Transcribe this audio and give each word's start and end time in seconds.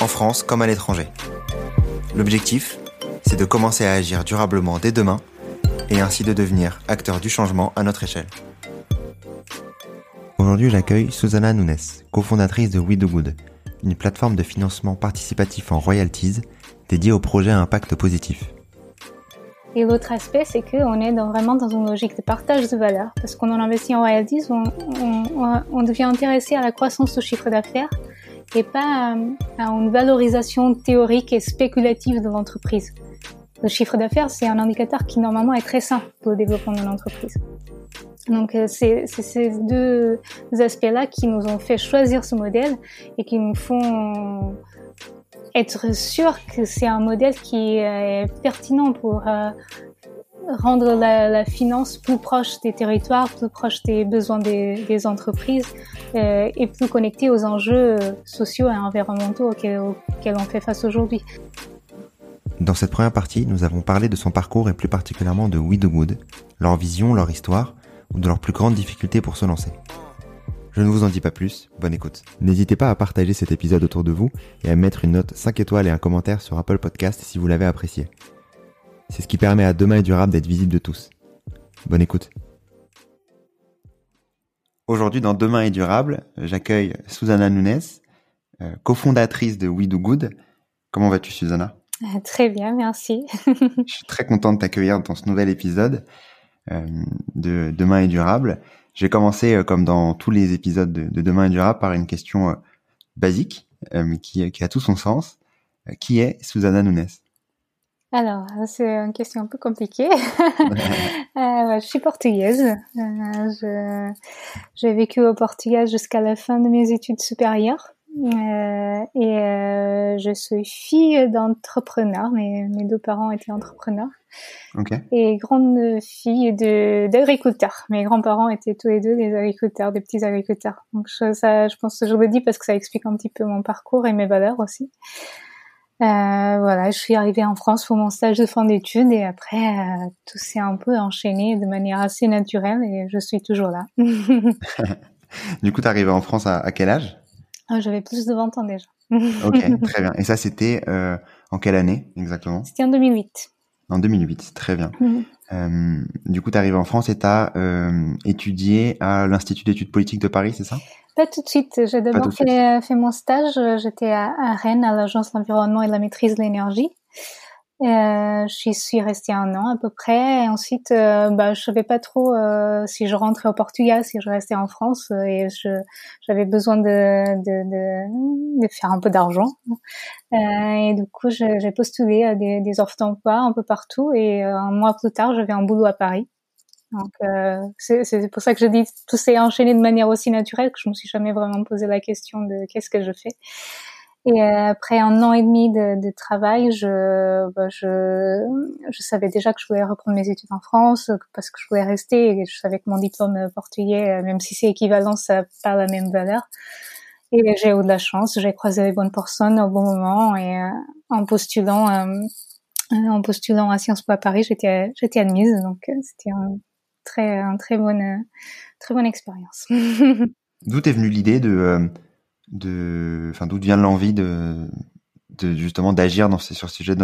en 0.00 0.06
France 0.06 0.42
comme 0.42 0.62
à 0.62 0.66
l'étranger. 0.66 1.08
L'objectif, 2.14 2.78
c'est 3.26 3.38
de 3.38 3.44
commencer 3.44 3.84
à 3.84 3.92
agir 3.92 4.24
durablement 4.24 4.78
dès 4.78 4.92
demain 4.92 5.18
et 5.90 6.00
ainsi 6.00 6.24
de 6.24 6.32
devenir 6.32 6.80
acteur 6.88 7.20
du 7.20 7.28
changement 7.28 7.72
à 7.76 7.82
notre 7.82 8.04
échelle. 8.04 8.26
Aujourd'hui, 10.38 10.70
j'accueille 10.70 11.10
Susanna 11.10 11.52
Nunes, 11.52 11.76
cofondatrice 12.12 12.70
de 12.70 12.78
We 12.78 12.96
Do 12.98 13.08
Good, 13.08 13.34
une 13.82 13.94
plateforme 13.94 14.36
de 14.36 14.42
financement 14.42 14.94
participatif 14.94 15.72
en 15.72 15.80
royalties 15.80 16.40
dédiée 16.88 17.12
aux 17.12 17.20
projets 17.20 17.50
à 17.50 17.58
impact 17.58 17.94
positif. 17.94 18.44
Et 19.74 19.84
l'autre 19.84 20.10
aspect, 20.12 20.44
c'est 20.46 20.62
qu'on 20.62 21.00
est 21.00 21.12
vraiment 21.12 21.54
dans 21.54 21.68
une 21.68 21.86
logique 21.86 22.16
de 22.16 22.22
partage 22.22 22.70
de 22.70 22.76
valeur, 22.78 23.10
parce 23.16 23.36
qu'on 23.36 23.50
en 23.50 23.60
investit 23.60 23.94
en 23.94 24.00
royalties, 24.00 24.44
on, 24.48 24.64
on, 25.70 25.82
devient 25.82 26.04
intéressé 26.04 26.54
à 26.54 26.62
la 26.62 26.72
croissance 26.72 27.14
du 27.14 27.20
chiffre 27.20 27.50
d'affaires 27.50 27.90
et 28.54 28.62
pas 28.62 29.14
à, 29.14 29.16
à 29.58 29.70
une 29.70 29.90
valorisation 29.90 30.74
théorique 30.74 31.32
et 31.32 31.40
spéculative 31.40 32.22
de 32.22 32.28
l'entreprise. 32.28 32.94
Le 33.62 33.68
chiffre 33.68 33.96
d'affaires, 33.96 34.30
c'est 34.30 34.46
un 34.46 34.58
indicateur 34.58 35.06
qui 35.06 35.18
normalement 35.18 35.54
est 35.54 35.62
très 35.62 35.80
sain 35.80 36.02
pour 36.22 36.32
le 36.32 36.36
développement 36.36 36.72
d'une 36.72 36.88
entreprise. 36.88 37.36
Donc 38.28 38.54
euh, 38.54 38.66
c'est 38.66 39.06
ces 39.06 39.50
deux 39.50 40.20
aspects-là 40.58 41.06
qui 41.06 41.26
nous 41.26 41.46
ont 41.46 41.58
fait 41.58 41.78
choisir 41.78 42.24
ce 42.24 42.34
modèle 42.34 42.76
et 43.18 43.24
qui 43.24 43.38
nous 43.38 43.54
font 43.54 44.56
être 45.54 45.94
sûrs 45.94 46.38
que 46.54 46.64
c'est 46.64 46.86
un 46.86 47.00
modèle 47.00 47.34
qui 47.34 47.78
est 47.78 48.26
pertinent 48.42 48.92
pour 48.92 49.26
euh, 49.26 49.50
rendre 50.48 50.94
la, 50.94 51.44
finance 51.44 51.98
plus 51.98 52.18
proche 52.18 52.60
des 52.60 52.72
territoires, 52.72 53.28
plus 53.28 53.48
proche 53.48 53.82
des 53.82 54.04
besoins 54.04 54.38
des, 54.38 55.06
entreprises 55.06 55.66
euh, 56.14 56.50
et 56.56 56.66
plus 56.66 56.88
connecté 56.88 57.30
aux 57.30 57.44
enjeux 57.44 57.96
sociaux 58.24 58.68
et 58.68 58.76
environnementaux 58.76 59.50
auxquels, 59.50 59.80
auxquels 59.80 60.36
on 60.36 60.44
fait 60.44 60.60
face 60.60 60.84
aujourd'hui. 60.84 61.22
Dans 62.60 62.74
cette 62.74 62.90
première 62.90 63.12
partie, 63.12 63.46
nous 63.46 63.64
avons 63.64 63.82
parlé 63.82 64.08
de 64.08 64.16
son 64.16 64.30
parcours 64.30 64.70
et 64.70 64.72
plus 64.72 64.88
particulièrement 64.88 65.48
de 65.48 65.58
We 65.58 65.78
Do 65.78 65.90
Good, 65.90 66.18
leur 66.58 66.76
vision, 66.76 67.12
leur 67.12 67.30
histoire, 67.30 67.74
ou 68.14 68.20
de 68.20 68.28
leurs 68.28 68.38
plus 68.38 68.52
grandes 68.52 68.74
difficultés 68.74 69.20
pour 69.20 69.36
se 69.36 69.44
lancer. 69.44 69.70
Je 70.72 70.82
ne 70.82 70.88
vous 70.88 71.04
en 71.04 71.08
dis 71.08 71.20
pas 71.20 71.30
plus, 71.30 71.70
bonne 71.80 71.94
écoute. 71.94 72.22
N'hésitez 72.40 72.76
pas 72.76 72.90
à 72.90 72.94
partager 72.94 73.32
cet 73.32 73.52
épisode 73.52 73.84
autour 73.84 74.04
de 74.04 74.12
vous 74.12 74.30
et 74.64 74.70
à 74.70 74.76
mettre 74.76 75.04
une 75.04 75.12
note 75.12 75.34
5 75.34 75.60
étoiles 75.60 75.86
et 75.86 75.90
un 75.90 75.98
commentaire 75.98 76.40
sur 76.40 76.58
Apple 76.58 76.78
Podcast 76.78 77.20
si 77.22 77.38
vous 77.38 77.46
l'avez 77.46 77.64
apprécié. 77.64 78.08
C'est 79.08 79.22
ce 79.22 79.28
qui 79.28 79.38
permet 79.38 79.64
à 79.64 79.72
Demain 79.72 79.96
et 79.96 80.02
Durable 80.02 80.32
d'être 80.32 80.46
visible 80.46 80.72
de 80.72 80.78
tous. 80.78 81.10
Bonne 81.86 82.02
écoute. 82.02 82.30
Aujourd'hui 84.86 85.20
dans 85.20 85.34
Demain 85.34 85.62
est 85.62 85.70
durable, 85.70 86.24
j'accueille 86.36 86.94
Susanna 87.06 87.50
Nunes, 87.50 87.80
euh, 88.62 88.74
cofondatrice 88.82 89.58
de 89.58 89.68
We 89.68 89.88
Do 89.88 89.98
Good. 89.98 90.30
Comment 90.90 91.08
vas-tu 91.08 91.32
Susanna? 91.32 91.76
Très 92.24 92.48
bien, 92.48 92.74
merci. 92.74 93.26
Je 93.46 93.92
suis 93.92 94.06
très 94.06 94.26
content 94.26 94.52
de 94.52 94.58
t'accueillir 94.58 95.00
dans 95.00 95.14
ce 95.14 95.28
nouvel 95.28 95.48
épisode. 95.48 96.04
Euh, 96.72 96.86
de 97.34 97.72
Demain 97.76 98.02
est 98.02 98.08
durable. 98.08 98.60
J'ai 98.94 99.08
commencé, 99.08 99.54
euh, 99.54 99.62
comme 99.62 99.84
dans 99.84 100.14
tous 100.14 100.30
les 100.30 100.52
épisodes 100.52 100.92
de, 100.92 101.20
Demain 101.20 101.46
est 101.46 101.50
durable, 101.50 101.78
par 101.78 101.92
une 101.92 102.06
question 102.06 102.50
euh, 102.50 102.54
basique, 103.16 103.68
mais 103.92 104.18
qui, 104.18 104.50
qui, 104.50 104.64
a 104.64 104.68
tout 104.68 104.80
son 104.80 104.96
sens. 104.96 105.38
qui 106.00 106.18
est 106.18 106.42
Susanna 106.42 106.82
Nunes? 106.82 107.06
Alors, 108.16 108.46
c'est 108.66 108.88
une 108.88 109.12
question 109.12 109.42
un 109.42 109.46
peu 109.46 109.58
compliquée. 109.58 110.08
je 111.36 111.80
suis 111.82 112.00
portugaise. 112.00 112.64
Euh, 112.96 114.08
J'ai 114.74 114.94
vécu 114.94 115.20
au 115.20 115.34
Portugal 115.34 115.86
jusqu'à 115.86 116.22
la 116.22 116.34
fin 116.34 116.58
de 116.58 116.68
mes 116.70 116.92
études 116.92 117.20
supérieures. 117.20 117.92
Euh, 118.18 119.04
et 119.14 119.38
euh, 119.38 120.16
je 120.16 120.32
suis 120.32 120.64
fille 120.64 121.28
d'entrepreneur. 121.30 122.30
Mes, 122.30 122.66
mes 122.68 122.84
deux 122.84 122.98
parents 122.98 123.30
étaient 123.30 123.52
entrepreneurs. 123.52 124.08
Okay. 124.74 124.96
Et 125.12 125.36
grande 125.36 125.78
fille 126.02 126.54
d'agriculteurs. 126.54 127.84
Mes 127.90 128.04
grands-parents 128.04 128.48
étaient 128.48 128.74
tous 128.74 128.88
les 128.88 129.00
deux 129.00 129.16
des 129.16 129.34
agriculteurs, 129.34 129.92
des 129.92 130.00
petits 130.00 130.24
agriculteurs. 130.24 130.86
Donc 130.94 131.06
je, 131.08 131.34
ça, 131.34 131.68
je 131.68 131.76
pense 131.76 132.00
que 132.00 132.06
je 132.06 132.14
le 132.14 132.28
dis 132.28 132.40
parce 132.40 132.56
que 132.56 132.64
ça 132.64 132.74
explique 132.74 133.04
un 133.04 133.14
petit 133.16 133.30
peu 133.30 133.44
mon 133.44 133.62
parcours 133.62 134.06
et 134.06 134.14
mes 134.14 134.26
valeurs 134.26 134.58
aussi. 134.58 134.90
Euh, 136.02 136.58
voilà, 136.58 136.90
je 136.90 136.98
suis 136.98 137.14
arrivée 137.14 137.44
en 137.44 137.54
France 137.54 137.86
pour 137.86 137.96
mon 137.96 138.10
stage 138.10 138.36
de 138.36 138.44
fin 138.44 138.66
d'études 138.66 139.10
et 139.12 139.24
après 139.24 139.56
euh, 139.56 140.08
tout 140.26 140.36
s'est 140.36 140.58
un 140.58 140.76
peu 140.76 140.98
enchaîné 140.98 141.56
de 141.56 141.64
manière 141.64 142.00
assez 142.00 142.28
naturelle 142.28 142.82
et 142.84 143.06
je 143.10 143.18
suis 143.18 143.40
toujours 143.40 143.68
là. 143.68 143.86
du 145.62 145.72
coup, 145.72 145.80
tu 145.80 145.88
arrivée 145.88 146.10
en 146.10 146.20
France 146.20 146.46
à, 146.46 146.58
à 146.58 146.72
quel 146.72 146.88
âge? 146.90 147.16
Ah, 147.68 147.80
J'avais 147.80 148.00
plus 148.02 148.26
de 148.26 148.34
20 148.34 148.58
ans 148.58 148.64
déjà. 148.64 148.86
ok, 149.10 149.80
très 149.82 150.02
bien. 150.02 150.12
Et 150.18 150.24
ça, 150.24 150.36
c'était 150.36 150.82
euh, 150.88 151.16
en 151.50 151.58
quelle 151.58 151.74
année 151.74 152.08
exactement? 152.16 152.62
C'était 152.64 152.84
en 152.84 152.88
2008. 152.88 153.50
En 153.88 153.98
2008, 153.98 154.52
très 154.54 154.76
bien. 154.76 154.90
Mhm. 155.00 155.24
Euh, 155.52 156.04
du 156.26 156.42
coup, 156.42 156.50
tu 156.50 156.58
arrives 156.58 156.76
en 156.76 156.84
France 156.84 157.08
et 157.08 157.18
tu 157.18 157.26
as 157.26 157.52
euh, 157.56 158.12
étudié 158.24 158.96
à 159.00 159.26
l'Institut 159.26 159.64
d'études 159.64 159.92
politiques 159.92 160.20
de 160.20 160.28
Paris, 160.28 160.52
c'est 160.56 160.64
ça? 160.64 160.76
Pas 161.16 161.26
tout 161.26 161.42
de 161.42 161.48
suite. 161.48 161.80
J'ai 161.86 162.02
d'abord 162.02 162.32
fait, 162.32 162.80
fait, 162.82 162.94
mon 162.94 163.10
stage. 163.10 163.58
J'étais 163.78 164.12
à, 164.12 164.34
à, 164.38 164.54
Rennes, 164.54 164.84
à 164.84 164.94
l'Agence 164.94 165.32
de 165.32 165.38
l'environnement 165.38 165.82
et 165.82 165.86
de 165.86 165.92
la 165.92 165.98
maîtrise 165.98 166.34
de 166.34 166.42
l'énergie. 166.42 166.90
Euh, 167.82 168.46
je 168.48 168.70
suis 168.72 169.02
restée 169.02 169.32
un 169.32 169.54
an 169.54 169.68
à 169.68 169.76
peu 169.76 169.90
près. 169.90 170.44
Et 170.44 170.48
ensuite, 170.48 170.90
euh, 170.90 171.30
bah, 171.30 171.52
je 171.52 171.62
savais 171.62 171.82
pas 171.82 171.98
trop 171.98 172.34
euh, 172.34 172.86
si 172.86 173.06
je 173.06 173.14
rentrais 173.14 173.48
au 173.50 173.52
Portugal, 173.52 174.04
si 174.04 174.18
je 174.20 174.30
restais 174.30 174.54
en 174.54 174.66
France. 174.66 175.10
Euh, 175.10 175.22
et 175.24 175.48
je, 175.50 175.68
j'avais 176.26 176.46
besoin 176.46 176.78
de, 176.78 176.82
de, 176.82 177.70
de, 177.70 178.62
de, 178.62 178.68
faire 178.72 178.90
un 178.92 179.00
peu 179.00 179.10
d'argent. 179.10 179.48
Euh, 180.32 180.36
et 180.36 180.94
du 180.94 181.06
coup, 181.06 181.28
j'ai 181.30 181.70
postulé 181.72 182.24
à 182.24 182.34
des, 182.34 182.60
des 182.60 182.80
offres 182.80 182.96
d'emploi 182.98 183.34
un 183.34 183.52
peu 183.52 183.62
partout. 183.62 184.12
Et 184.14 184.44
euh, 184.44 184.56
un 184.56 184.70
mois 184.70 184.94
plus 184.94 185.12
tard, 185.12 185.34
j'avais 185.34 185.52
un 185.52 185.62
boulot 185.62 185.84
à 185.84 185.92
Paris. 185.92 186.28
Donc, 186.92 187.12
c'est 187.78 188.30
pour 188.30 188.42
ça 188.42 188.54
que 188.54 188.60
je 188.60 188.66
dis 188.66 188.84
tout 189.08 189.16
s'est 189.16 189.38
enchaîné 189.38 189.74
de 189.74 189.80
manière 189.80 190.08
aussi 190.08 190.30
naturelle 190.30 190.70
que 190.70 190.78
je 190.82 190.88
me 190.88 190.94
suis 190.94 191.08
jamais 191.08 191.32
vraiment 191.32 191.64
posé 191.64 191.86
la 191.86 192.00
question 192.00 192.40
de 192.40 192.66
qu'est-ce 192.72 192.90
que 192.90 193.02
je 193.02 193.12
fais. 193.12 193.30
Et 194.26 194.42
euh, 194.42 194.70
après 194.70 194.98
un 194.98 195.22
an 195.22 195.32
et 195.32 195.42
demi 195.42 195.70
de, 195.70 196.00
de 196.04 196.10
travail, 196.10 196.72
je, 196.72 197.48
bah, 197.52 197.68
je, 197.68 198.42
je 198.90 199.02
savais 199.02 199.28
déjà 199.28 199.52
que 199.52 199.60
je 199.60 199.66
voulais 199.68 199.84
reprendre 199.84 200.16
mes 200.16 200.28
études 200.28 200.50
en 200.52 200.58
France 200.58 201.12
parce 201.32 201.48
que 201.50 201.60
je 201.60 201.66
voulais 201.70 201.84
rester 201.84 202.30
et 202.40 202.44
je 202.44 202.58
savais 202.58 202.80
que 202.80 202.90
mon 202.90 202.98
diplôme 202.98 203.38
portugais, 203.54 204.10
euh, 204.18 204.22
même 204.24 204.40
si 204.40 204.56
c'est 204.56 204.66
équivalent, 204.66 205.14
ça 205.14 205.42
n'a 205.42 205.46
pas 205.62 205.76
la 205.76 205.86
même 205.86 206.10
valeur. 206.10 206.42
Et 207.32 207.54
j'ai 207.62 207.70
eu 207.70 207.82
de 207.82 207.88
la 207.88 207.98
chance, 207.98 208.38
j'ai 208.40 208.52
croisé 208.52 208.82
les 208.84 208.92
bonnes 208.92 209.12
personnes 209.12 209.60
au 209.60 209.68
bon 209.68 209.82
moment 209.84 210.34
et 210.36 210.60
euh, 210.60 210.70
en 211.10 211.24
postulant, 211.24 211.88
euh, 211.88 212.20
en 212.92 213.22
postulant 213.22 213.70
à 213.70 213.78
Sciences 213.78 214.02
Po 214.02 214.12
à 214.12 214.16
Paris, 214.16 214.42
j'étais, 214.44 214.92
j'étais 214.96 215.20
admise, 215.20 215.52
donc 215.62 215.78
c'était 216.02 216.30
un 216.30 216.58
très, 217.06 217.38
un 217.38 217.56
très 217.56 217.78
bonne, 217.78 218.24
très 218.78 218.94
bonne 218.94 219.06
expérience. 219.06 219.66
D'où 220.66 220.78
est 220.78 220.92
venue 220.92 221.08
l'idée 221.08 221.40
de 221.40 221.90
de, 222.48 223.28
enfin, 223.30 223.46
d'où 223.46 223.58
vient 223.58 223.76
l'envie 223.76 224.12
de, 224.12 224.68
de 225.30 225.54
justement 225.54 225.92
d'agir 225.92 226.28
dans 226.28 226.38
ces, 226.38 226.54
sur 226.54 226.70
ce 226.70 226.76
sujet 226.76 226.94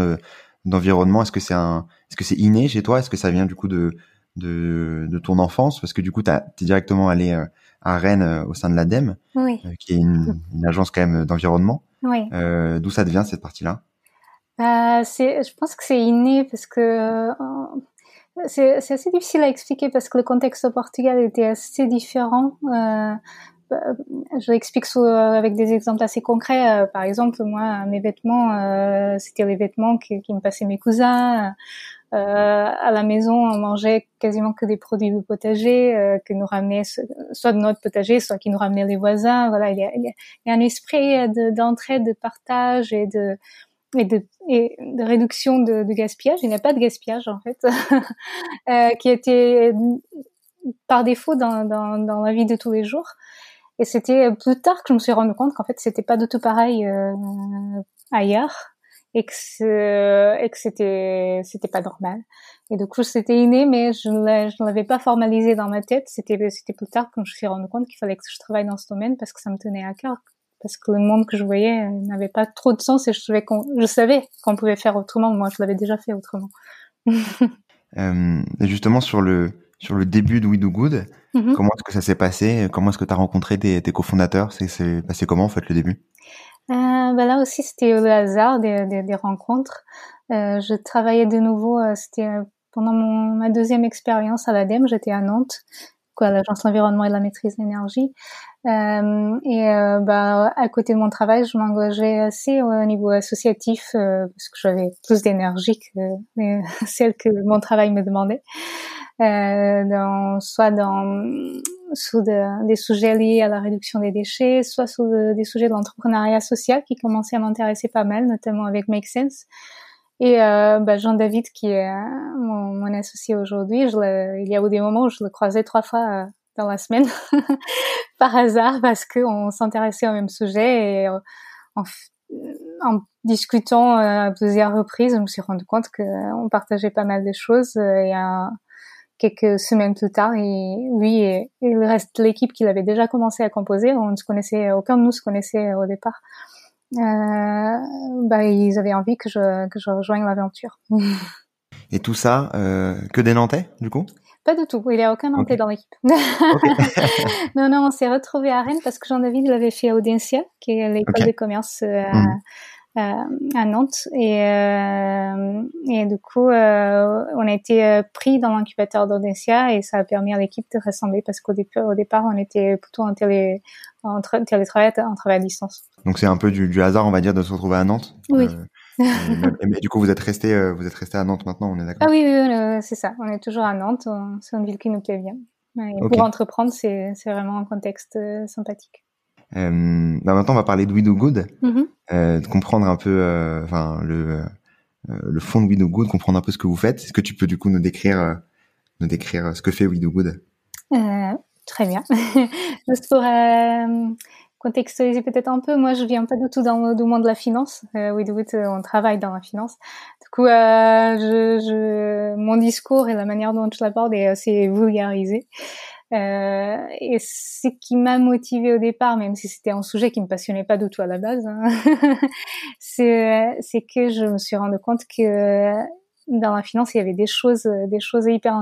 d'environnement? 0.65 1.23
Est-ce 1.23 1.33
que 1.33 1.41
c'est 1.41 1.55
un, 1.55 1.87
est-ce 2.11 2.17
que 2.17 2.25
c'est 2.25 2.37
inné 2.37 2.69
chez 2.69 2.83
toi? 2.83 2.99
Est-ce 2.99 3.11
que 3.11 3.17
ça 3.17 3.31
vient 3.31 3.47
du 3.47 3.55
coup 3.55 3.69
de, 3.69 3.97
de, 4.37 5.07
de 5.11 5.19
ton 5.19 5.39
enfance? 5.39 5.81
Parce 5.81 5.93
que 5.93 6.01
du 6.01 6.13
coup, 6.13 6.23
tu 6.23 6.31
es 6.31 6.41
directement 6.61 7.09
allé 7.09 7.33
euh, 7.33 7.45
à 7.81 7.99
Rennes 7.99 8.23
euh, 8.23 8.45
au 8.45 8.55
sein 8.55 8.71
de 8.71 8.75
l'ADEME, 8.75 9.17
oui. 9.35 9.61
Euh, 9.65 9.75
qui 9.79 9.95
est 9.95 9.97
une, 9.97 10.41
une, 10.55 10.67
agence 10.67 10.91
quand 10.91 11.07
même 11.07 11.25
d'environnement. 11.25 11.83
Oui. 12.03 12.29
Euh, 12.33 12.79
d'où 12.79 12.91
ça 12.91 13.05
devient 13.05 13.25
cette 13.27 13.43
partie-là? 13.43 13.83
Euh, 14.61 15.03
c'est, 15.05 15.43
je 15.43 15.55
pense 15.57 15.75
que 15.75 15.85
c'est 15.85 16.01
inné 16.01 16.45
parce 16.45 16.67
que 16.67 17.31
c'est 18.47 18.77
assez 18.77 19.11
difficile 19.11 19.43
à 19.43 19.49
expliquer 19.49 19.91
parce 19.91 20.09
que 20.09 20.19
le 20.19 20.25
contexte 20.25 20.65
au 20.65 20.71
Portugal 20.71 21.19
était 21.21 21.47
assez 21.47 21.87
différent. 21.87 22.57
Euh, 22.73 23.15
euh, 23.73 23.95
je 24.41 24.53
l'explique 24.53 24.87
euh, 24.97 25.33
avec 25.33 25.55
des 25.55 25.73
exemples 25.73 26.03
assez 26.03 26.21
concrets. 26.21 26.83
Euh, 26.83 26.87
par 26.87 27.03
exemple, 27.03 27.43
moi, 27.45 27.85
mes 27.87 28.01
vêtements, 28.01 29.19
c'était 29.19 29.45
les 29.45 29.57
vêtements 29.57 29.99
qui, 29.99 30.23
me 30.29 30.41
passaient 30.41 30.65
mes 30.65 30.79
cousins. 30.79 31.55
à 32.13 32.91
la 32.91 33.03
maison, 33.03 33.35
on 33.35 33.59
mangeait 33.59 34.09
quasiment 34.19 34.53
que 34.53 34.67
des 34.67 34.77
produits 34.77 35.11
du 35.11 35.23
potager 35.23 36.21
que 36.27 36.35
nous 36.35 36.47
ramenaient 36.47 36.83
soit 37.33 37.53
de 37.53 37.59
notre 37.59 37.81
potager, 37.81 38.21
soit 38.21 38.39
qui 38.39 38.51
nous 38.51 38.59
ramenaient 38.59 38.87
les 38.87 38.97
voisins. 38.97 39.49
Voilà, 39.49 39.71
il 39.71 39.79
y 39.79 39.85
a, 39.85 39.91
il 39.95 40.13
y 40.47 40.51
a 40.51 40.55
un 40.55 40.61
esprit 40.61 41.29
d'entraide, 41.53 42.05
de 42.05 42.13
partage 42.13 42.93
et 42.93 43.07
de 43.07 43.39
et 43.97 44.05
de, 44.05 44.27
et 44.49 44.77
de 44.81 45.03
réduction 45.05 45.59
de, 45.59 45.83
de 45.83 45.93
gaspillage. 45.93 46.41
Il 46.43 46.49
n'y 46.49 46.55
a 46.55 46.59
pas 46.59 46.73
de 46.73 46.79
gaspillage 46.79 47.29
en 47.29 47.41
fait, 47.41 47.59
euh, 48.69 48.91
qui 48.99 49.09
était 49.09 49.73
par 50.87 51.05
défaut 51.05 51.35
dans, 51.35 51.65
dans, 51.65 51.99
dans 51.99 52.23
la 52.23 52.33
vie 52.33 52.47
de 52.47 52.57
tous 52.57 52.73
les 52.73 52.85
jours. 52.85 53.09
Et 53.79 53.85
c'était 53.85 54.31
plus 54.35 54.61
tard 54.61 54.77
que 54.83 54.89
je 54.89 54.95
me 54.95 54.99
suis 54.99 55.13
rendu 55.13 55.35
compte 55.35 55.55
qu'en 55.55 55.65
fait 55.65 55.79
c'était 55.79 56.03
pas 56.03 56.17
du 56.17 56.29
tout 56.29 56.41
pareil 56.41 56.87
euh, 56.87 57.13
ailleurs 58.13 58.55
et 59.15 59.25
que 59.25 60.43
et 60.43 60.51
que 60.51 60.59
c'était 60.59 61.41
c'était 61.45 61.69
pas 61.69 61.81
normal. 61.81 62.23
Et 62.71 62.77
du 62.77 62.87
coup 62.87 63.03
c'était 63.03 63.37
inné, 63.37 63.67
mais 63.67 63.93
je 63.93 64.09
ne 64.09 64.65
l'avais 64.65 64.85
pas 64.85 64.99
formalisé 64.99 65.55
dans 65.55 65.69
ma 65.69 65.83
tête. 65.83 66.05
C'était 66.09 66.39
c'était 66.51 66.73
plus 66.75 66.87
tard 66.87 67.07
que 67.07 67.13
je 67.17 67.21
me 67.21 67.25
suis 67.27 67.47
rendu 67.47 67.69
compte 67.69 67.87
qu'il 67.87 67.99
fallait 67.99 68.17
que 68.17 68.23
je 68.31 68.39
travaille 68.39 68.67
dans 68.67 68.77
ce 68.77 68.87
domaine 68.89 69.17
parce 69.17 69.33
que 69.33 69.41
ça 69.41 69.51
me 69.51 69.59
tenait 69.59 69.85
à 69.85 69.95
cœur 69.95 70.17
parce 70.63 70.77
que 70.77 70.93
le 70.93 70.99
monde 70.99 71.27
que 71.27 71.37
je 71.37 71.45
voyais 71.45 71.89
n'avait 72.07 72.29
pas 72.29 72.47
trop 72.47 72.73
de 72.73 72.81
sens 72.81 73.09
et 73.09 73.13
je 73.13 73.21
savais 73.21 73.45
qu'on 73.45 73.65
je 73.79 73.87
savais 73.87 74.23
qu'on 74.43 74.57
pouvait 74.57 74.77
faire 74.77 74.97
autrement. 74.97 75.33
Moi 75.35 75.49
je 75.51 75.57
l'avais 75.61 75.75
déjà 75.75 75.97
fait 75.99 76.13
autrement. 76.13 76.49
euh, 77.99 78.43
justement 78.61 79.01
sur 79.01 79.21
le 79.21 79.53
sur 79.79 79.97
le 79.97 80.07
début 80.07 80.41
de 80.41 80.47
We 80.47 80.59
Do 80.59 80.71
Good. 80.71 81.07
Mm-hmm. 81.35 81.55
Comment 81.55 81.71
est-ce 81.75 81.83
que 81.83 81.93
ça 81.93 82.01
s'est 82.01 82.15
passé? 82.15 82.69
Comment 82.73 82.91
est-ce 82.91 82.99
que 82.99 83.05
tu 83.05 83.13
as 83.13 83.17
rencontré 83.17 83.59
tes, 83.59 83.83
tes 83.83 83.93
cofondateurs? 83.93 84.53
C'est 84.53 85.05
passé 85.07 85.27
comment 85.27 85.45
en 85.45 85.49
fait 85.49 85.69
le 85.69 85.75
début? 85.75 86.03
Euh, 86.71 86.75
ben 87.15 87.27
Là 87.27 87.41
aussi, 87.41 87.63
c'était 87.63 88.01
le 88.01 88.11
hasard 88.11 88.61
des, 88.61 88.87
des, 88.87 89.03
des 89.03 89.15
rencontres. 89.17 89.85
Euh, 90.33 90.61
je 90.61 90.75
travaillais 90.75 91.27
de 91.27 91.39
nouveau, 91.39 91.79
euh, 91.79 91.95
c'était 91.95 92.27
euh, 92.27 92.43
pendant 92.73 92.93
mon, 92.93 93.35
ma 93.35 93.51
deuxième 93.51 93.85
expérience 93.85 94.49
à 94.49 94.53
l'ADEME, 94.53 94.87
j'étais 94.87 95.11
à 95.11 95.21
Nantes, 95.21 95.61
quoi, 96.23 96.31
l'Agence 96.31 96.63
l'environnement 96.65 97.05
et 97.05 97.09
de 97.09 97.13
la 97.13 97.21
maîtrise 97.21 97.57
de 97.57 97.65
l'énergie. 97.65 98.15
Euh, 98.67 99.41
et 99.45 99.69
euh, 99.69 99.99
bah, 99.99 100.53
à 100.57 100.69
côté 100.69 100.93
de 100.93 100.99
mon 100.99 101.11
travail, 101.11 101.45
je 101.45 101.59
m'engageais 101.59 102.21
assez 102.21 102.63
au 102.63 102.85
niveau 102.85 103.11
associatif 103.11 103.89
euh, 103.97 104.27
parce 104.29 104.49
que 104.51 104.59
j'avais 104.63 104.91
plus 105.05 105.23
d'énergie 105.23 105.81
que 105.81 106.01
celle 106.87 107.15
que 107.15 107.29
mon 107.45 107.59
travail 107.59 107.91
me 107.91 108.03
demandait. 108.03 108.43
Euh, 109.21 109.85
dans, 109.89 110.39
soit 110.41 110.71
dans 110.71 111.23
sous 111.95 112.23
des 112.23 112.77
sujets 112.77 113.19
liés 113.19 113.43
à 113.43 113.49
la 113.49 113.61
réduction 113.61 113.99
des 113.99 114.13
déchets, 114.13 114.63
soit 114.63 114.87
sous 114.87 115.11
des 115.37 115.45
sujets 115.45 115.67
de 115.67 115.73
l'entrepreneuriat 115.73 116.41
social 116.41 116.83
qui 116.87 116.95
commençaient 116.95 117.37
à 117.37 117.41
m'intéresser 117.41 117.89
pas 117.89 118.05
mal, 118.05 118.27
notamment 118.27 118.65
avec 118.65 118.89
Make 118.89 119.07
Sense. 119.07 119.47
Et 120.25 120.41
euh, 120.41 120.79
bah, 120.79 120.99
Jean-David, 120.99 121.47
qui 121.53 121.67
est 121.67 121.93
mon, 122.39 122.75
mon 122.75 122.95
associé 122.95 123.35
aujourd'hui, 123.35 123.81
il 123.83 124.49
y 124.49 124.57
a 124.57 124.63
eu 124.65 124.71
des 124.71 124.81
moments 124.81 125.03
où 125.03 125.09
je 125.11 125.23
le 125.25 125.31
croisais 125.31 125.65
trois 125.65 125.83
fois 125.83 126.29
dans 126.57 126.69
la 126.69 126.79
semaine 126.79 127.07
par 128.19 128.37
hasard 128.37 128.81
parce 128.81 129.05
qu'on 129.05 129.51
s'intéressait 129.51 130.09
au 130.09 130.13
même 130.13 130.29
sujet 130.29 131.03
et 131.03 131.09
euh, 131.09 131.19
en, 131.75 131.83
en 132.83 133.01
discutant 133.25 133.99
euh, 133.99 134.29
à 134.29 134.31
plusieurs 134.31 134.75
reprises, 134.75 135.15
je 135.15 135.21
me 135.21 135.27
suis 135.27 135.43
rendu 135.43 135.65
compte 135.65 135.89
qu'on 135.89 136.49
partageait 136.51 136.91
pas 136.91 137.05
mal 137.05 137.25
de 137.25 137.33
choses 137.33 137.77
euh, 137.77 138.05
et 138.05 138.13
quelques 139.19 139.61
semaines 139.61 139.95
plus 139.95 140.11
tard, 140.11 140.35
et 140.35 140.77
lui 140.99 141.21
et, 141.21 141.51
le 141.61 141.87
reste 141.87 142.17
de 142.17 142.25
l'équipe 142.25 142.53
qu'il 142.53 142.67
avait 142.67 142.83
déjà 142.83 143.07
commencé 143.07 143.43
à 143.45 143.51
composer, 143.51 143.93
on 143.93 144.11
ne 144.11 144.17
se 144.17 144.25
connaissait, 144.25 144.73
aucun 144.73 144.97
de 144.97 145.03
nous 145.03 145.13
se 145.13 145.23
connaissait 145.23 145.75
au 145.75 145.87
départ. 145.87 146.21
Bah, 146.95 148.45
ils 148.45 148.79
avaient 148.79 148.95
envie 148.95 149.17
que 149.17 149.29
je, 149.29 149.69
que 149.69 149.79
je 149.79 149.91
rejoigne 149.91 150.25
l'aventure. 150.25 150.79
Et 151.93 152.01
tout 152.01 152.15
ça, 152.15 152.51
euh, 152.55 152.95
que 153.13 153.21
des 153.21 153.35
Nantais, 153.35 153.69
du 153.81 153.91
coup? 153.91 154.07
Pas 154.45 154.57
du 154.57 154.67
tout. 154.67 154.83
Il 154.91 154.97
n'y 154.97 155.05
a 155.05 155.13
aucun 155.13 155.31
Nantais 155.31 155.57
dans 155.57 155.69
l'équipe. 155.69 155.95
non, 157.55 157.69
non, 157.69 157.87
on 157.87 157.91
s'est 157.91 158.09
retrouvé 158.09 158.51
à 158.51 158.63
Rennes 158.63 158.81
parce 158.83 158.99
que 158.99 159.07
Jean-David 159.07 159.47
l'avait 159.47 159.71
fait 159.71 159.91
à 159.91 159.95
Audencia, 159.95 160.43
qui 160.59 160.73
est 160.73 160.93
l'école 160.93 161.27
de 161.27 161.33
commerce 161.33 161.83
euh, 161.83 162.03
mhm. 162.13 162.41
Euh, 162.99 163.25
à 163.55 163.65
Nantes. 163.65 164.07
Et, 164.15 164.43
euh, 164.43 165.63
et 165.89 166.05
du 166.05 166.19
coup, 166.19 166.51
euh, 166.51 167.25
on 167.35 167.49
a 167.49 167.53
été 167.53 168.03
pris 168.13 168.39
dans 168.39 168.55
l'incubateur 168.55 169.07
d'Audencia 169.07 169.73
et 169.73 169.81
ça 169.81 169.99
a 169.99 170.05
permis 170.05 170.35
à 170.35 170.39
l'équipe 170.39 170.67
de 170.75 170.79
ressembler 170.85 171.23
parce 171.25 171.41
qu'au 171.41 171.55
départ, 171.55 171.87
au 171.87 171.95
départ, 171.95 172.25
on 172.27 172.37
était 172.37 172.77
plutôt 172.77 173.05
en, 173.05 173.15
télé, 173.15 173.63
en 174.03 174.21
télétravail, 174.21 174.93
en 174.99 175.15
travail 175.15 175.39
à 175.39 175.41
distance. 175.41 175.85
Donc 176.05 176.19
c'est 176.19 176.27
un 176.27 176.37
peu 176.37 176.51
du, 176.51 176.69
du, 176.69 176.83
hasard, 176.83 177.07
on 177.07 177.11
va 177.11 177.23
dire, 177.23 177.33
de 177.33 177.43
se 177.43 177.51
retrouver 177.51 177.77
à 177.77 177.85
Nantes. 177.85 178.15
Oui. 178.29 178.47
mais 178.99 179.81
du 179.81 179.89
coup, 179.89 179.99
vous 179.99 180.11
êtes 180.11 180.21
resté, 180.21 180.71
vous 180.73 180.87
êtes 180.87 180.95
resté 180.95 181.17
à 181.17 181.25
Nantes 181.25 181.47
maintenant, 181.47 181.73
on 181.73 181.81
est 181.81 181.87
d'accord? 181.87 182.09
Ah 182.09 182.11
oui, 182.11 182.23
oui, 182.27 182.83
c'est 182.83 182.95
ça. 182.95 183.15
On 183.21 183.29
est 183.29 183.43
toujours 183.43 183.65
à 183.65 183.73
Nantes. 183.73 184.07
C'est 184.43 184.55
une 184.55 184.67
ville 184.67 184.79
qui 184.79 184.91
nous 184.91 185.01
plaît 185.01 185.17
bien. 185.17 185.37
Pour 185.99 186.21
entreprendre, 186.23 186.71
c'est 186.71 187.15
vraiment 187.25 187.57
un 187.57 187.65
contexte 187.65 188.19
sympathique. 188.49 189.03
Euh, 189.57 190.19
bah 190.23 190.35
maintenant, 190.35 190.55
on 190.55 190.57
va 190.57 190.65
parler 190.65 190.87
de 190.87 190.93
We 190.93 191.03
Do 191.03 191.15
Good, 191.15 191.47
mm-hmm. 191.63 191.87
euh, 192.13 192.41
de 192.41 192.47
comprendre 192.47 192.87
un 192.87 192.97
peu, 192.97 193.11
euh, 193.11 193.63
enfin 193.65 194.01
le 194.03 194.43
le 195.09 195.41
fond 195.41 195.61
de 195.61 195.67
We 195.67 195.77
Do 195.77 195.89
Good, 195.89 196.09
comprendre 196.09 196.39
un 196.39 196.43
peu 196.43 196.53
ce 196.53 196.59
que 196.59 196.67
vous 196.67 196.77
faites. 196.77 197.03
Est-ce 197.03 197.13
que 197.13 197.21
tu 197.21 197.35
peux 197.35 197.47
du 197.47 197.59
coup 197.59 197.71
nous 197.71 197.81
décrire, 197.81 198.41
nous 199.01 199.09
décrire 199.09 199.57
ce 199.57 199.61
que 199.61 199.73
fait 199.73 199.87
We 199.87 199.99
Do 199.99 200.11
Good? 200.11 200.43
Très 201.67 201.87
bien. 201.87 202.03
Juste 202.89 203.09
pour 203.09 203.23
contextualiser 204.63 205.23
peut-être 205.23 205.49
un 205.49 205.59
peu, 205.59 205.77
moi 205.77 205.95
je 205.95 206.05
viens 206.05 206.25
pas 206.25 206.37
du 206.37 206.49
tout 206.49 206.63
dans 206.63 206.79
le 206.79 207.05
monde 207.05 207.23
de 207.23 207.27
la 207.27 207.35
finance. 207.35 207.85
Euh, 207.97 208.11
oui, 208.11 208.25
euh, 208.29 208.67
on 208.69 208.81
travaille 208.81 209.19
dans 209.19 209.33
la 209.33 209.41
finance. 209.41 209.77
Du 210.23 210.29
coup, 210.31 210.47
euh, 210.47 211.19
je, 211.19 211.59
je, 211.67 212.37
mon 212.37 212.57
discours 212.57 213.09
et 213.09 213.15
la 213.15 213.25
manière 213.25 213.53
dont 213.53 213.69
je 213.73 213.83
l'aborde 213.83 214.15
est 214.15 214.29
assez 214.29 214.69
vulgarisé. 214.69 215.49
Euh, 216.13 216.87
et 217.01 217.19
ce 217.19 217.69
qui 217.81 217.97
m'a 217.97 218.19
motivé 218.19 218.75
au 218.75 218.79
départ, 218.79 219.17
même 219.17 219.35
si 219.35 219.49
c'était 219.49 219.71
un 219.71 219.83
sujet 219.83 220.11
qui 220.11 220.21
me 220.21 220.27
passionnait 220.27 220.65
pas 220.65 220.77
du 220.77 220.91
tout 220.91 221.01
à 221.01 221.07
la 221.07 221.19
base, 221.19 221.47
hein, 221.47 221.63
c'est 222.79 223.57
que 223.95 224.11
je 224.11 224.27
me 224.27 224.39
suis 224.39 224.57
rendu 224.57 224.79
compte 224.79 225.03
que 225.07 225.73
dans 226.29 226.55
la 226.55 226.63
finance, 226.63 226.95
il 226.95 226.99
y 226.99 227.01
avait 227.01 227.15
des 227.15 227.27
choses, 227.27 227.69
des 227.89 228.01
choses 228.01 228.27
hyper 228.27 228.55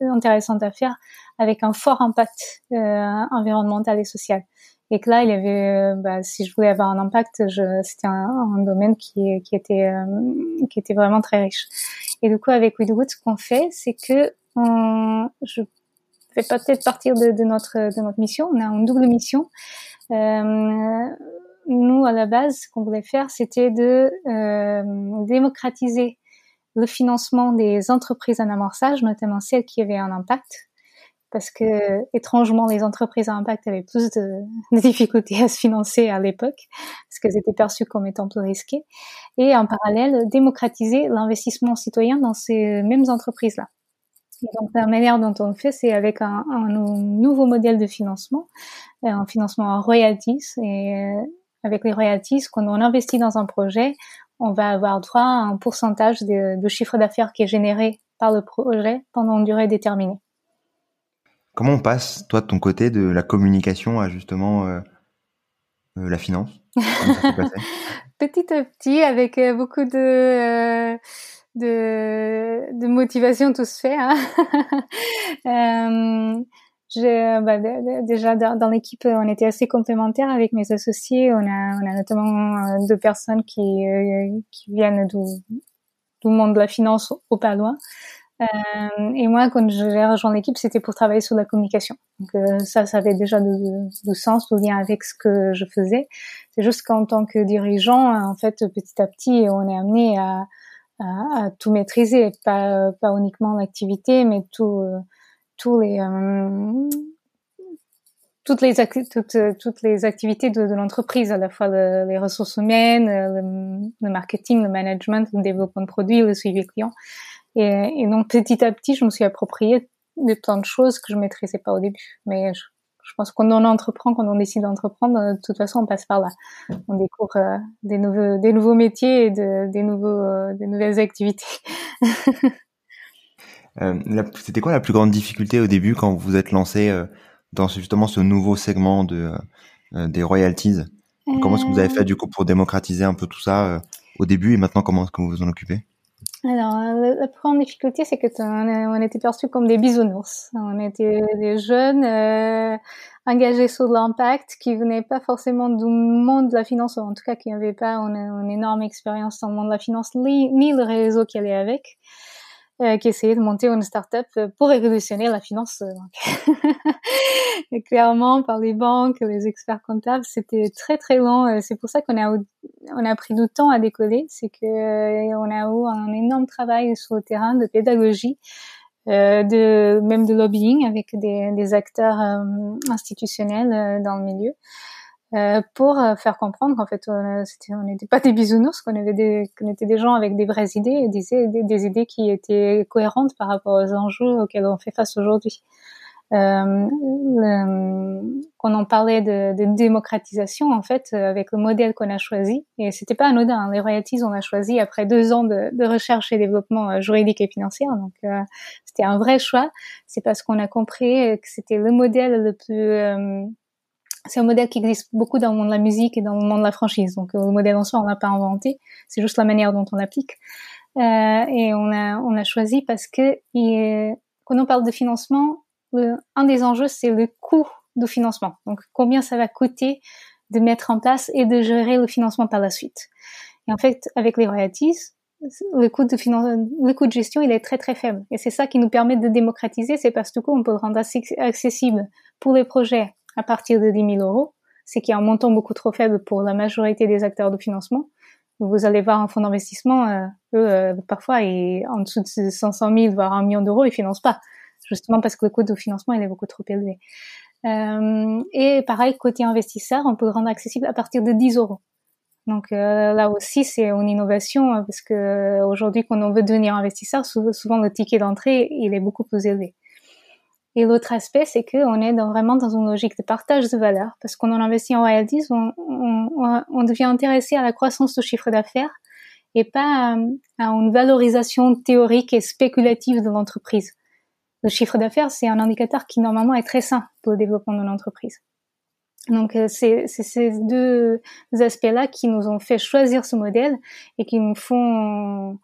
intéressantes 0.00 0.62
à 0.62 0.70
faire 0.70 0.96
avec 1.38 1.62
un 1.62 1.72
fort 1.72 2.02
impact 2.02 2.62
euh, 2.72 3.24
environnemental 3.30 3.98
et 3.98 4.04
social. 4.04 4.42
Et 4.90 5.00
que 5.00 5.10
là 5.10 5.24
il 5.24 5.30
y 5.30 5.32
avait 5.32 5.94
euh, 5.94 5.94
bah, 5.96 6.22
si 6.22 6.44
je 6.44 6.54
voulais 6.54 6.68
avoir 6.68 6.90
un 6.90 6.98
impact 6.98 7.42
c'était 7.82 8.06
un, 8.06 8.62
domaine 8.64 8.96
qui, 8.96 9.42
était 9.50 9.88
euh, 9.88 10.94
vraiment 10.94 11.20
très 11.20 11.42
riche. 11.42 11.66
Et 12.22 12.28
du 12.28 12.38
coup 12.38 12.52
avec 12.52 12.78
Widwood 12.78 13.10
ce 13.10 13.16
qu'on 13.20 13.36
fait 13.36 13.66
c'est 13.72 13.94
que 13.94 14.32
on, 14.54 15.28
je 15.42 15.62
fais 16.42 16.58
peut-être 16.58 16.84
partir 16.84 17.14
de, 17.14 17.32
de, 17.32 17.44
notre 17.44 17.76
de 17.76 18.02
notre 18.02 18.20
mission. 18.20 18.50
On 18.52 18.60
a 18.60 18.64
une 18.64 18.84
double 18.84 19.06
mission. 19.06 19.48
Euh, 20.10 21.08
nous 21.68 22.04
à 22.04 22.12
la 22.12 22.26
base 22.26 22.60
ce 22.60 22.68
qu'on 22.70 22.84
voulait 22.84 23.02
faire 23.02 23.28
c'était 23.28 23.72
de 23.72 24.10
euh, 24.28 24.82
démocratiser 25.26 26.16
le 26.76 26.86
financement 26.86 27.52
des 27.52 27.90
entreprises 27.90 28.40
en 28.40 28.48
amorçage 28.48 29.02
notamment 29.02 29.40
celles 29.40 29.64
qui 29.64 29.82
avaient 29.82 29.96
un 29.96 30.12
impact. 30.12 30.68
Parce 31.32 31.50
que 31.50 31.64
étrangement 32.14 32.66
les 32.66 32.84
entreprises 32.84 33.28
à 33.28 33.34
impact 33.34 33.66
avaient 33.66 33.82
plus 33.82 34.10
de, 34.10 34.42
difficultés 34.80 35.42
à 35.42 35.48
se 35.48 35.58
financer 35.58 36.08
à 36.08 36.20
l'époque 36.20 36.54
parce 36.70 37.18
qu'elles 37.20 37.36
étaient 37.36 37.52
perçues 37.52 37.84
comme 37.84 38.06
étant 38.06 38.28
plus 38.28 38.40
risquées. 38.40 38.84
Et 39.36 39.56
en 39.56 39.66
parallèle 39.66 40.28
démocratiser 40.28 41.08
l'investissement 41.08 41.74
citoyen 41.74 42.18
dans 42.18 42.32
ces 42.32 42.82
mêmes 42.84 43.08
entreprises 43.08 43.56
là. 43.56 43.66
Et 44.42 44.48
donc 44.60 44.70
la 44.74 44.86
manière 44.86 45.18
dont 45.18 45.34
on 45.40 45.48
le 45.48 45.54
fait, 45.54 45.72
c'est 45.72 45.92
avec 45.92 46.20
un, 46.20 46.44
un, 46.50 46.68
nouveau 46.68 47.46
modèle 47.46 47.78
de 47.78 47.86
financement, 47.86 48.48
euh, 49.04 49.08
un 49.08 49.26
financement 49.26 49.66
en 49.66 49.80
royalties. 49.80 50.44
Et 50.62 50.94
euh, 50.94 51.22
avec 51.62 51.84
les 51.84 51.92
royalties, 51.92 52.44
quand 52.52 52.66
on 52.66 52.80
investit 52.80 53.18
dans 53.18 53.38
un 53.38 53.46
projet, 53.46 53.94
on 54.38 54.52
va 54.52 54.70
avoir 54.70 55.00
droit 55.00 55.22
à 55.22 55.24
un 55.24 55.56
pourcentage 55.56 56.20
de, 56.22 56.60
de 56.60 56.68
chiffre 56.68 56.98
d'affaires 56.98 57.32
qui 57.32 57.42
est 57.42 57.46
généré 57.46 57.98
par 58.18 58.32
le 58.32 58.42
projet 58.42 59.02
pendant 59.12 59.38
une 59.38 59.44
durée 59.44 59.68
déterminée. 59.68 60.18
Comment 61.54 61.72
on 61.72 61.80
passe, 61.80 62.26
toi, 62.28 62.42
de 62.42 62.46
ton 62.46 62.58
côté, 62.58 62.90
de 62.90 63.00
la 63.00 63.22
communication 63.22 63.98
à 64.00 64.10
justement 64.10 64.66
euh, 64.66 64.80
euh, 65.98 66.08
la 66.08 66.18
finance? 66.18 66.50
Petit 68.18 68.50
à 68.52 68.64
petit, 68.64 69.02
avec 69.02 69.38
beaucoup 69.58 69.84
de, 69.84 70.96
de, 71.56 72.78
de, 72.78 72.86
motivation, 72.86 73.52
tout 73.52 73.64
se 73.64 73.80
fait. 73.80 73.96
Hein. 73.98 74.14
bah, 77.42 77.58
déjà 78.02 78.36
dans 78.36 78.70
l'équipe, 78.70 79.04
on 79.04 79.28
était 79.28 79.46
assez 79.46 79.66
complémentaires 79.66 80.30
avec 80.30 80.52
mes 80.52 80.70
associés. 80.70 81.32
On 81.32 81.38
a, 81.38 81.80
on 81.82 81.90
a 81.90 81.94
notamment 81.94 82.86
deux 82.86 82.98
personnes 82.98 83.42
qui, 83.44 83.84
qui 84.50 84.72
viennent 84.72 85.06
du, 85.06 85.18
du 86.24 86.28
monde 86.28 86.54
de 86.54 86.60
la 86.60 86.68
finance 86.68 87.12
au 87.30 87.36
pas 87.36 87.54
loin. 87.54 87.76
Euh, 88.42 89.12
et 89.14 89.28
moi, 89.28 89.48
quand 89.50 89.68
j'ai 89.70 90.04
rejoint 90.04 90.34
l'équipe, 90.34 90.58
c'était 90.58 90.80
pour 90.80 90.94
travailler 90.94 91.20
sur 91.20 91.36
la 91.36 91.44
communication. 91.44 91.96
Donc 92.18 92.34
euh, 92.34 92.58
ça, 92.60 92.84
ça 92.84 92.98
avait 92.98 93.14
déjà 93.14 93.40
du, 93.40 94.14
sens, 94.14 94.48
du 94.50 94.60
lien 94.62 94.76
avec 94.76 95.04
ce 95.04 95.14
que 95.18 95.54
je 95.54 95.64
faisais. 95.74 96.08
C'est 96.50 96.62
juste 96.62 96.82
qu'en 96.82 97.06
tant 97.06 97.24
que 97.24 97.42
dirigeant, 97.44 98.14
en 98.14 98.36
fait, 98.36 98.56
petit 98.74 99.00
à 99.00 99.06
petit, 99.06 99.46
on 99.50 99.68
est 99.68 99.78
amené 99.78 100.18
à, 100.18 100.46
à, 100.98 101.46
à 101.46 101.50
tout 101.50 101.72
maîtriser, 101.72 102.30
pas, 102.44 102.92
pas 103.00 103.10
uniquement 103.16 103.54
l'activité, 103.54 104.24
mais 104.24 104.42
tout, 104.52 104.80
euh, 104.80 104.98
tous 105.56 105.80
les 105.80 106.00
toutes 108.44 108.60
les 108.62 108.74
toutes, 109.10 109.36
toutes 109.58 109.82
les 109.82 110.04
activités 110.04 110.50
de, 110.50 110.62
l'entreprise, 110.62 111.32
à 111.32 111.36
la 111.36 111.48
fois 111.48 111.66
les 111.68 112.16
ressources 112.16 112.56
humaines, 112.58 113.06
le, 114.00 114.08
marketing, 114.08 114.62
le 114.62 114.68
management, 114.68 115.28
le 115.32 115.42
développement 115.42 115.82
de 115.82 115.88
produits, 115.88 116.20
le 116.20 116.32
suivi 116.32 116.64
client. 116.64 116.92
Et, 117.56 118.06
donc 118.06 118.28
petit 118.28 118.64
à 118.64 118.70
petit, 118.70 118.94
je 118.94 119.04
me 119.04 119.10
suis 119.10 119.24
approprié 119.24 119.90
de 120.16 120.34
tant 120.34 120.58
de 120.58 120.64
choses 120.64 120.98
que 121.00 121.12
je 121.12 121.16
maîtrisais 121.16 121.58
pas 121.58 121.72
au 121.72 121.80
début. 121.80 122.20
Mais 122.24 122.52
je 123.06 123.12
pense 123.16 123.30
qu'on 123.30 123.50
en 123.52 123.64
entreprend, 123.64 124.14
quand 124.14 124.26
on 124.26 124.36
décide 124.36 124.62
d'entreprendre, 124.62 125.34
de 125.34 125.38
toute 125.42 125.56
façon, 125.56 125.80
on 125.80 125.86
passe 125.86 126.04
par 126.06 126.20
là. 126.20 126.28
On 126.88 126.98
découvre 126.98 127.36
euh, 127.36 127.56
des 127.84 127.98
nouveaux, 127.98 128.38
des 128.38 128.52
nouveaux 128.52 128.74
métiers 128.74 129.26
et 129.26 129.30
de, 129.30 129.70
des 129.70 129.82
nouveaux, 129.82 130.08
euh, 130.08 130.54
des 130.54 130.66
nouvelles 130.66 130.98
activités. 130.98 131.46
euh, 133.80 134.24
C'était 134.34 134.60
quoi 134.60 134.72
la 134.72 134.80
plus 134.80 134.92
grande 134.92 135.12
difficulté 135.12 135.60
au 135.60 135.68
début 135.68 135.94
quand 135.94 136.12
vous 136.12 136.18
vous 136.18 136.36
êtes 136.36 136.50
lancé 136.50 136.92
dans 137.52 137.68
justement 137.68 138.08
ce 138.08 138.20
nouveau 138.20 138.56
segment 138.56 139.04
de 139.04 139.32
des 139.92 140.24
royalties? 140.24 140.80
Comment 141.40 141.56
est-ce 141.56 141.64
que 141.64 141.70
vous 141.70 141.78
avez 141.78 141.88
fait 141.88 142.04
du 142.04 142.16
coup 142.16 142.26
pour 142.26 142.44
démocratiser 142.44 143.04
un 143.04 143.14
peu 143.14 143.26
tout 143.26 143.40
ça 143.40 143.82
au 144.18 144.26
début 144.26 144.54
et 144.54 144.56
maintenant 144.56 144.82
comment 144.82 145.04
est-ce 145.04 145.12
que 145.12 145.22
vous 145.22 145.30
vous 145.30 145.42
en 145.42 145.48
occupez? 145.48 145.86
Alors, 146.48 146.76
euh, 146.76 147.14
la, 147.20 147.28
première 147.28 147.64
difficulté, 147.64 148.04
c'est 148.04 148.18
que 148.18 148.26
on, 148.40 149.00
était 149.00 149.18
perçus 149.18 149.48
comme 149.48 149.66
des 149.66 149.78
bisounours. 149.78 150.50
On 150.54 150.78
était 150.78 151.20
des 151.38 151.58
jeunes 151.58 152.04
euh, 152.04 152.76
engagés 153.26 153.68
sur 153.68 153.86
l'impact 153.86 154.56
qui 154.60 154.76
venaient 154.76 155.02
pas 155.02 155.20
forcément 155.20 155.68
du 155.68 155.84
monde 155.84 156.50
de 156.50 156.54
la 156.54 156.64
finance, 156.64 156.98
en 156.98 157.14
tout 157.14 157.22
cas 157.24 157.36
qui 157.36 157.50
n'avaient 157.50 157.72
pas 157.72 157.94
une, 157.96 158.16
une, 158.16 158.50
énorme 158.50 158.82
expérience 158.82 159.40
dans 159.40 159.48
le 159.48 159.54
monde 159.54 159.66
de 159.66 159.72
la 159.72 159.78
finance, 159.78 160.14
ni 160.14 160.72
le 160.72 160.82
réseau 160.82 161.24
qui 161.24 161.38
allait 161.38 161.54
avec 161.54 161.98
qui 163.00 163.08
essayait 163.08 163.34
de 163.34 163.40
monter 163.40 163.68
une 163.68 163.82
start-up 163.82 164.26
pour 164.58 164.68
révolutionner 164.68 165.28
la 165.28 165.40
finance. 165.40 165.82
et 167.72 167.82
clairement, 167.82 168.42
par 168.42 168.58
les 168.58 168.74
banques, 168.74 169.16
les 169.20 169.46
experts 169.46 169.80
comptables, 169.86 170.24
c'était 170.24 170.70
très 170.76 170.98
très 170.98 171.16
long. 171.16 171.46
Euh, 171.46 171.58
c'est 171.60 171.76
pour 171.76 171.88
ça 171.88 172.02
qu'on 172.02 172.20
a 172.20 172.36
on 172.94 173.04
a 173.04 173.16
pris 173.16 173.34
du 173.34 173.48
temps 173.48 173.70
à 173.70 173.78
décoller. 173.78 174.26
C'est 174.28 174.48
que 174.48 174.66
euh, 174.66 175.38
on 175.38 175.50
a 175.50 175.68
eu 175.68 175.98
un 175.98 176.12
énorme 176.12 176.46
travail 176.46 176.96
sur 176.96 177.14
le 177.16 177.22
terrain 177.22 177.54
de 177.54 177.66
pédagogie. 177.66 178.38
Euh, 179.08 179.44
de 179.44 180.00
même 180.02 180.26
de 180.26 180.34
lobbying 180.34 180.84
avec 180.84 181.10
des, 181.12 181.52
des 181.52 181.74
acteurs 181.74 182.20
euh, 182.20 182.74
institutionnels 182.90 184.02
dans 184.02 184.16
le 184.16 184.24
milieu 184.24 184.52
euh, 185.34 185.60
pour 185.74 185.98
euh, 185.98 186.14
faire 186.14 186.38
comprendre 186.38 186.76
qu'en 186.76 186.86
fait 186.86 187.02
on 187.08 187.82
n'était 187.82 188.06
pas 188.06 188.20
des 188.20 188.32
bisounours, 188.32 188.80
qu'on 188.80 188.94
avait 188.94 189.12
des, 189.12 189.50
qu'on 189.58 189.68
était 189.68 189.86
des 189.86 189.98
gens 189.98 190.14
avec 190.14 190.36
des 190.36 190.46
vraies 190.46 190.68
idées 190.76 190.90
et 190.90 191.08
des, 191.08 191.86
idées 191.86 192.06
qui 192.06 192.30
étaient 192.30 192.86
cohérentes 192.88 193.36
par 193.36 193.48
rapport 193.48 193.74
aux 193.74 193.92
enjeux 193.92 194.40
auxquels 194.40 194.66
on 194.66 194.78
fait 194.78 194.94
face 194.94 195.16
aujourd'hui. 195.16 195.64
Euh, 196.32 196.88
quand 198.58 198.74
on 198.74 198.84
parlait 198.84 199.22
de, 199.22 199.54
de, 199.56 199.76
démocratisation, 199.76 200.72
en 200.72 200.82
fait, 200.82 201.12
avec 201.12 201.52
le 201.52 201.58
modèle 201.58 201.94
qu'on 201.94 202.10
a 202.10 202.18
choisi, 202.18 202.66
et 202.78 202.90
c'était 202.90 203.14
pas 203.14 203.26
anodin, 203.26 203.58
hein, 203.58 203.70
les 203.72 203.80
royalties, 203.80 204.22
on 204.24 204.32
a 204.32 204.40
choisi 204.40 204.80
après 204.80 205.06
deux 205.06 205.32
ans 205.32 205.44
de, 205.44 205.70
de 205.72 205.84
recherche 205.86 206.32
et 206.32 206.38
développement 206.38 206.90
euh, 206.90 207.00
juridique 207.00 207.40
et 207.40 207.48
financier, 207.48 207.86
donc 207.86 208.12
euh, 208.24 208.42
c'était 208.84 209.04
un 209.04 209.18
vrai 209.18 209.38
choix. 209.38 209.70
C'est 210.06 210.20
parce 210.20 210.42
qu'on 210.42 210.58
a 210.58 210.66
compris 210.68 211.38
que 211.40 211.48
c'était 211.48 211.78
le 211.78 211.92
modèle 211.92 212.42
le 212.42 212.52
plus 212.52 213.56
c'est 214.28 214.40
un 214.40 214.44
modèle 214.44 214.68
qui 214.68 214.78
existe 214.78 215.08
beaucoup 215.12 215.38
dans 215.38 215.50
le 215.50 215.56
monde 215.56 215.66
de 215.66 215.72
la 215.72 215.78
musique 215.78 216.16
et 216.16 216.22
dans 216.22 216.34
le 216.34 216.44
monde 216.44 216.58
de 216.58 216.64
la 216.64 216.72
franchise. 216.72 217.14
Donc 217.14 217.32
le 217.34 217.50
modèle 217.50 217.76
en 217.76 217.84
soi, 217.84 218.00
on 218.00 218.04
l'a 218.04 218.16
pas 218.16 218.28
inventé, 218.28 218.78
c'est 219.08 219.22
juste 219.22 219.36
la 219.36 219.44
manière 219.44 219.72
dont 219.72 219.84
on 219.92 219.96
l'applique. 219.96 220.32
Euh, 220.96 221.00
et 221.48 221.74
on 221.74 221.92
a 221.92 222.18
on 222.18 222.36
a 222.36 222.44
choisi 222.44 222.82
parce 222.82 223.06
que 223.06 223.36
quand 224.44 224.58
on 224.58 224.66
parle 224.66 224.84
de 224.84 224.90
financement, 224.90 225.64
un 225.92 226.44
des 226.44 226.62
enjeux 226.62 226.88
c'est 226.88 227.10
le 227.10 227.28
coût 227.40 227.66
du 227.96 228.06
financement. 228.06 228.54
Donc 228.66 228.80
combien 228.92 229.22
ça 229.22 229.36
va 229.36 229.48
coûter 229.48 230.00
de 230.50 230.60
mettre 230.60 230.90
en 230.90 231.00
place 231.00 231.30
et 231.34 231.44
de 231.44 231.62
gérer 231.62 231.96
le 231.96 232.06
financement 232.06 232.46
par 232.46 232.60
la 232.60 232.70
suite. 232.70 233.08
Et 233.68 233.72
en 233.72 233.78
fait, 233.78 234.08
avec 234.14 234.36
les 234.36 234.46
royalties, 234.46 234.96
le 235.40 235.88
coût 235.88 236.04
de 236.04 236.16
le 236.16 236.92
coût 236.92 237.06
de 237.06 237.12
gestion, 237.12 237.42
il 237.42 237.50
est 237.50 237.60
très 237.60 237.78
très 237.78 237.94
faible. 237.94 238.24
Et 238.30 238.38
c'est 238.38 238.50
ça 238.50 238.66
qui 238.66 238.78
nous 238.78 238.88
permet 238.88 239.16
de 239.16 239.28
démocratiser, 239.28 239.96
c'est 239.96 240.10
parce 240.10 240.30
que 240.30 240.40
du 240.40 240.44
coup, 240.44 240.56
on 240.56 240.62
peut 240.62 240.72
le 240.72 240.78
rendre 240.78 240.98
accessible 241.38 242.08
pour 242.40 242.52
les 242.52 242.64
projets 242.64 243.14
à 243.36 243.42
partir 243.42 243.80
de 243.80 243.90
10 243.90 244.16
000 244.16 244.28
euros, 244.28 244.54
c'est 244.84 245.00
qu'il 245.00 245.12
y 245.12 245.14
a 245.14 245.18
un 245.18 245.22
montant 245.22 245.50
beaucoup 245.50 245.74
trop 245.74 245.92
faible 245.92 246.22
pour 246.22 246.42
la 246.42 246.54
majorité 246.54 247.06
des 247.06 247.24
acteurs 247.24 247.50
de 247.50 247.58
financement. 247.58 248.08
Vous 248.58 248.86
allez 248.86 249.02
voir 249.02 249.20
un 249.20 249.28
fonds 249.28 249.42
d'investissement, 249.42 250.08
euh, 250.08 250.26
eux, 250.54 250.70
euh, 250.70 250.94
parfois, 251.06 251.42
et 251.42 251.84
en 251.88 252.00
dessous 252.00 252.22
de 252.22 252.50
500 252.50 252.96
000, 252.96 253.14
voire 253.14 253.32
un 253.32 253.42
million 253.42 253.60
d'euros, 253.60 253.84
ils 253.84 253.90
financent 253.90 254.22
pas, 254.22 254.40
justement 254.84 255.20
parce 255.20 255.36
que 255.36 255.44
le 255.44 255.50
coût 255.50 255.62
de 255.62 255.74
financement, 255.74 256.14
il 256.14 256.22
est 256.22 256.28
beaucoup 256.28 256.46
trop 256.46 256.64
élevé. 256.68 256.98
Euh, 257.66 258.42
et 258.52 258.82
pareil, 258.86 259.16
côté 259.18 259.44
investisseur, 259.44 260.04
on 260.06 260.16
peut 260.16 260.26
le 260.26 260.30
rendre 260.30 260.48
accessible 260.48 260.86
à 260.86 260.92
partir 260.92 261.22
de 261.22 261.32
10 261.32 261.56
euros. 261.56 261.80
Donc 262.46 262.70
euh, 262.70 263.12
là 263.12 263.28
aussi, 263.28 263.64
c'est 263.64 263.90
une 263.90 264.08
innovation 264.08 264.72
hein, 264.72 264.84
parce 264.86 265.00
que 265.00 265.62
aujourd'hui, 265.64 266.06
quand 266.08 266.20
on 266.22 266.32
veut 266.32 266.44
devenir 266.44 266.74
investisseur, 266.74 267.26
souvent 267.26 267.78
le 267.78 267.92
ticket 267.92 268.18
d'entrée, 268.18 268.68
il 268.70 268.94
est 268.94 269.00
beaucoup 269.00 269.24
plus 269.24 269.46
élevé. 269.46 269.74
Et 270.76 270.84
l'autre 270.84 271.12
aspect, 271.12 271.46
c'est 271.46 271.64
qu'on 271.64 272.00
est 272.02 272.12
vraiment 272.12 272.56
dans 272.56 272.68
une 272.68 272.86
logique 272.86 273.16
de 273.18 273.22
partage 273.22 273.70
de 273.70 273.78
valeur, 273.78 274.10
parce 274.20 274.36
qu'on 274.36 274.52
en 274.52 274.60
investit 274.60 274.94
en 274.94 275.00
royalties, 275.00 275.42
on, 275.50 276.84
devient 276.84 277.04
intéressé 277.04 277.56
à 277.56 277.62
la 277.62 277.72
croissance 277.72 278.14
du 278.14 278.22
chiffre 278.22 278.50
d'affaires 278.50 278.90
et 279.54 279.64
pas 279.64 280.12
à, 280.12 280.16
à, 280.58 280.68
une 280.68 280.92
valorisation 280.92 281.74
théorique 281.74 282.34
et 282.34 282.42
spéculative 282.42 283.22
de 283.22 283.30
l'entreprise. 283.30 283.92
Le 284.62 284.68
chiffre 284.68 284.98
d'affaires, 284.98 285.30
c'est 285.30 285.48
un 285.48 285.58
indicateur 285.58 286.06
qui 286.06 286.20
normalement 286.20 286.52
est 286.52 286.62
très 286.62 286.82
sain 286.82 287.04
pour 287.22 287.32
le 287.32 287.38
développement 287.38 287.72
de 287.72 287.82
l'entreprise. 287.82 288.42
Donc 289.28 289.56
euh, 289.56 289.66
c'est 289.68 290.06
ces 290.06 290.50
deux 290.60 291.20
aspects-là 291.58 292.06
qui 292.06 292.28
nous 292.28 292.48
ont 292.48 292.58
fait 292.58 292.78
choisir 292.78 293.24
ce 293.24 293.34
modèle 293.34 293.76
et 294.18 294.24
qui 294.24 294.38
nous 294.38 294.54
font 294.54 295.58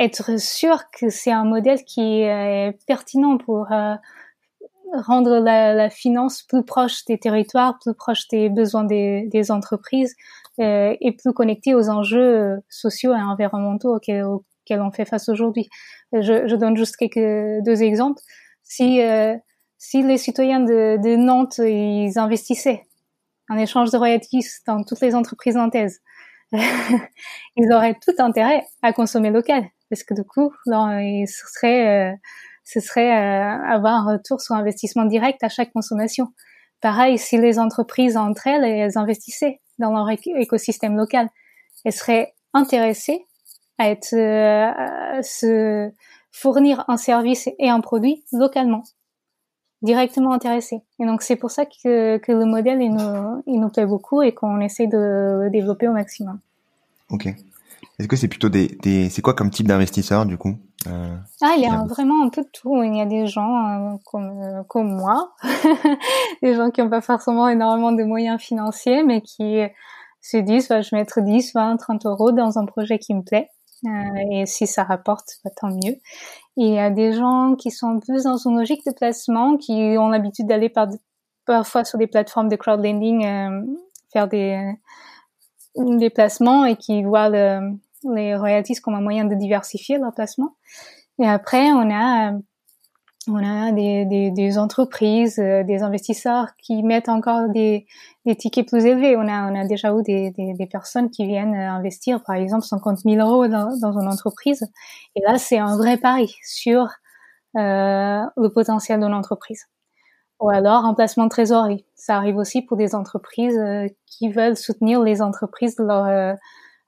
être 0.00 0.40
sûr 0.40 0.90
que 0.90 1.10
c'est 1.10 1.30
un 1.30 1.44
modèle 1.44 1.84
qui 1.84 2.22
est 2.22 2.72
pertinent 2.86 3.36
pour 3.36 3.70
euh, 3.70 3.94
rendre 4.94 5.38
la, 5.38 5.90
finance 5.90 6.42
plus 6.42 6.64
proche 6.64 7.04
des 7.04 7.18
territoires, 7.18 7.78
plus 7.78 7.94
proche 7.94 8.26
des 8.28 8.48
besoins 8.48 8.84
des, 8.84 9.50
entreprises 9.50 10.16
euh, 10.58 10.96
et 11.00 11.12
plus 11.12 11.32
connecté 11.32 11.74
aux 11.74 11.90
enjeux 11.90 12.58
sociaux 12.70 13.14
et 13.14 13.20
environnementaux 13.20 13.94
auxquels, 13.94 14.24
on 14.80 14.90
fait 14.90 15.04
face 15.04 15.28
aujourd'hui. 15.28 15.68
Je, 16.12 16.48
je, 16.48 16.56
donne 16.56 16.76
juste 16.76 16.96
quelques 16.96 17.64
deux 17.64 17.82
exemples. 17.82 18.22
Si 18.62 19.02
euh, 19.02 19.36
si 19.78 20.02
les 20.02 20.18
citoyens 20.18 20.60
de, 20.60 20.98
de, 21.02 21.16
Nantes 21.16 21.58
ils 21.58 22.18
investissaient 22.18 22.86
en 23.48 23.56
échange 23.56 23.90
de 23.90 23.96
royalties 23.96 24.46
dans 24.66 24.82
toutes 24.84 25.00
les 25.00 25.14
entreprises 25.14 25.56
nantaises, 25.56 26.00
ils 26.52 27.72
auraient 27.72 27.96
tout 28.00 28.14
intérêt 28.18 28.62
à 28.82 28.92
consommer 28.92 29.30
local 29.30 29.68
parce 29.90 30.04
que 30.04 30.14
du 30.14 30.24
coup, 30.24 30.52
ce 30.64 30.72
serait, 31.52 32.12
euh, 32.12 32.16
ce 32.64 32.80
serait 32.80 33.10
euh, 33.10 33.62
avoir 33.68 33.94
un 33.94 34.12
retour 34.12 34.40
sur 34.40 34.54
investissement 34.54 35.04
direct 35.04 35.42
à 35.42 35.48
chaque 35.48 35.72
consommation. 35.72 36.28
Pareil, 36.80 37.18
si 37.18 37.36
les 37.36 37.58
entreprises 37.58 38.16
entre 38.16 38.46
elles, 38.46 38.64
elles 38.64 38.96
investissaient 38.96 39.60
dans 39.78 39.92
leur 39.92 40.08
écosystème 40.08 40.96
local, 40.96 41.28
elles 41.84 41.92
seraient 41.92 42.34
intéressées 42.54 43.26
à 43.78 43.90
être, 43.90 44.14
euh, 44.14 45.22
se 45.22 45.90
fournir 46.30 46.84
un 46.88 46.96
service 46.96 47.48
et 47.58 47.68
un 47.68 47.80
produit 47.80 48.24
localement, 48.32 48.84
directement 49.82 50.32
intéressées. 50.32 50.82
Et 51.00 51.06
donc 51.06 51.22
c'est 51.22 51.36
pour 51.36 51.50
ça 51.50 51.64
que, 51.66 52.18
que 52.18 52.32
le 52.32 52.44
modèle 52.44 52.80
il 52.80 52.92
nous, 52.92 53.42
il 53.46 53.60
nous 53.60 53.70
plaît 53.70 53.86
beaucoup 53.86 54.22
et 54.22 54.32
qu'on 54.32 54.60
essaie 54.60 54.86
de 54.86 55.42
le 55.42 55.50
développer 55.50 55.88
au 55.88 55.92
maximum. 55.92 56.38
Ok. 57.10 57.34
Est-ce 58.00 58.08
que 58.08 58.16
c'est 58.16 58.28
plutôt 58.28 58.48
des, 58.48 58.66
des 58.82 59.10
c'est 59.10 59.20
quoi 59.20 59.34
comme 59.34 59.50
type 59.50 59.68
d'investisseur 59.68 60.24
du 60.24 60.38
coup 60.38 60.54
euh, 60.86 61.14
Ah, 61.42 61.52
il 61.58 61.62
y 61.62 61.66
a 61.66 61.84
vraiment 61.84 62.24
un 62.24 62.30
peu 62.30 62.40
de 62.40 62.48
tout. 62.50 62.82
Il 62.82 62.96
y 62.96 63.00
a 63.02 63.04
des 63.04 63.26
gens 63.26 63.92
euh, 63.92 63.96
comme 64.06 64.40
euh, 64.42 64.62
comme 64.66 64.96
moi, 64.96 65.34
des 66.42 66.54
gens 66.54 66.70
qui 66.70 66.80
n'ont 66.80 66.88
pas 66.88 67.02
forcément 67.02 67.46
énormément 67.50 67.92
de 67.92 68.02
moyens 68.02 68.40
financiers, 68.40 69.04
mais 69.04 69.20
qui 69.20 69.60
se 70.22 70.38
disent 70.38 70.68
bah, 70.68 70.80
je 70.80 70.92
vais 70.92 70.96
mettre 70.96 71.20
10, 71.20 71.52
20, 71.52 71.76
30 71.76 72.06
euros 72.06 72.32
dans 72.32 72.58
un 72.58 72.64
projet 72.64 72.98
qui 72.98 73.12
me 73.12 73.20
plaît. 73.20 73.50
et 74.32 74.46
si 74.46 74.66
ça 74.66 74.82
rapporte, 74.82 75.28
bah, 75.44 75.50
tant 75.54 75.68
mieux. 75.68 75.96
Et 76.56 76.64
il 76.64 76.72
y 76.72 76.78
a 76.78 76.88
des 76.88 77.12
gens 77.12 77.54
qui 77.54 77.70
sont 77.70 78.00
plus 78.00 78.22
dans 78.22 78.38
une 78.38 78.56
logique 78.56 78.80
de 78.86 78.92
placement, 78.92 79.58
qui 79.58 79.74
ont 79.98 80.08
l'habitude 80.08 80.46
d'aller 80.46 80.70
par, 80.70 80.88
parfois 81.44 81.84
sur 81.84 81.98
des 81.98 82.06
plateformes 82.06 82.48
de 82.48 82.56
crowdlending 82.56 83.66
faire 84.10 84.26
des 84.26 84.72
des 85.76 86.10
placements 86.10 86.64
et 86.64 86.76
qui 86.76 87.04
voient 87.04 87.28
le, 87.28 87.78
les 88.04 88.36
royalties 88.36 88.76
comme 88.76 88.94
un 88.94 89.00
moyen 89.00 89.24
de 89.24 89.34
diversifier 89.34 89.98
leur 89.98 90.14
placement. 90.14 90.56
Et 91.18 91.26
après, 91.26 91.72
on 91.72 91.90
a 91.92 92.32
on 93.28 93.36
a 93.36 93.70
des, 93.72 94.06
des, 94.06 94.30
des 94.30 94.58
entreprises, 94.58 95.38
euh, 95.38 95.62
des 95.62 95.82
investisseurs 95.82 96.48
qui 96.56 96.82
mettent 96.82 97.10
encore 97.10 97.50
des, 97.50 97.86
des, 98.24 98.34
tickets 98.34 98.66
plus 98.66 98.86
élevés. 98.86 99.14
On 99.14 99.28
a, 99.28 99.50
on 99.50 99.54
a 99.54 99.66
déjà 99.66 99.92
eu 99.92 100.02
des, 100.02 100.30
des, 100.30 100.66
personnes 100.66 101.10
qui 101.10 101.26
viennent 101.26 101.54
euh, 101.54 101.70
investir, 101.70 102.22
par 102.24 102.36
exemple, 102.36 102.64
50 102.64 103.00
000 103.00 103.16
euros 103.16 103.46
dans, 103.46 103.76
dans 103.78 103.98
une 103.98 104.08
entreprise. 104.08 104.66
Et 105.14 105.20
là, 105.26 105.36
c'est 105.36 105.58
un 105.58 105.76
vrai 105.76 105.98
pari 105.98 106.34
sur 106.42 106.88
euh, 107.56 108.22
le 108.36 108.48
potentiel 108.48 109.00
de 109.00 109.06
l'entreprise. 109.06 109.66
Ou 110.38 110.50
alors 110.50 110.84
un 110.84 110.94
placement 110.94 111.24
de 111.24 111.30
trésorerie. 111.30 111.84
Ça 111.96 112.16
arrive 112.16 112.36
aussi 112.36 112.62
pour 112.62 112.76
des 112.76 112.94
entreprises 112.94 113.58
euh, 113.58 113.88
qui 114.06 114.30
veulent 114.30 114.56
soutenir 114.56 115.02
les 115.02 115.20
entreprises 115.20 115.76
euh, 115.80 116.34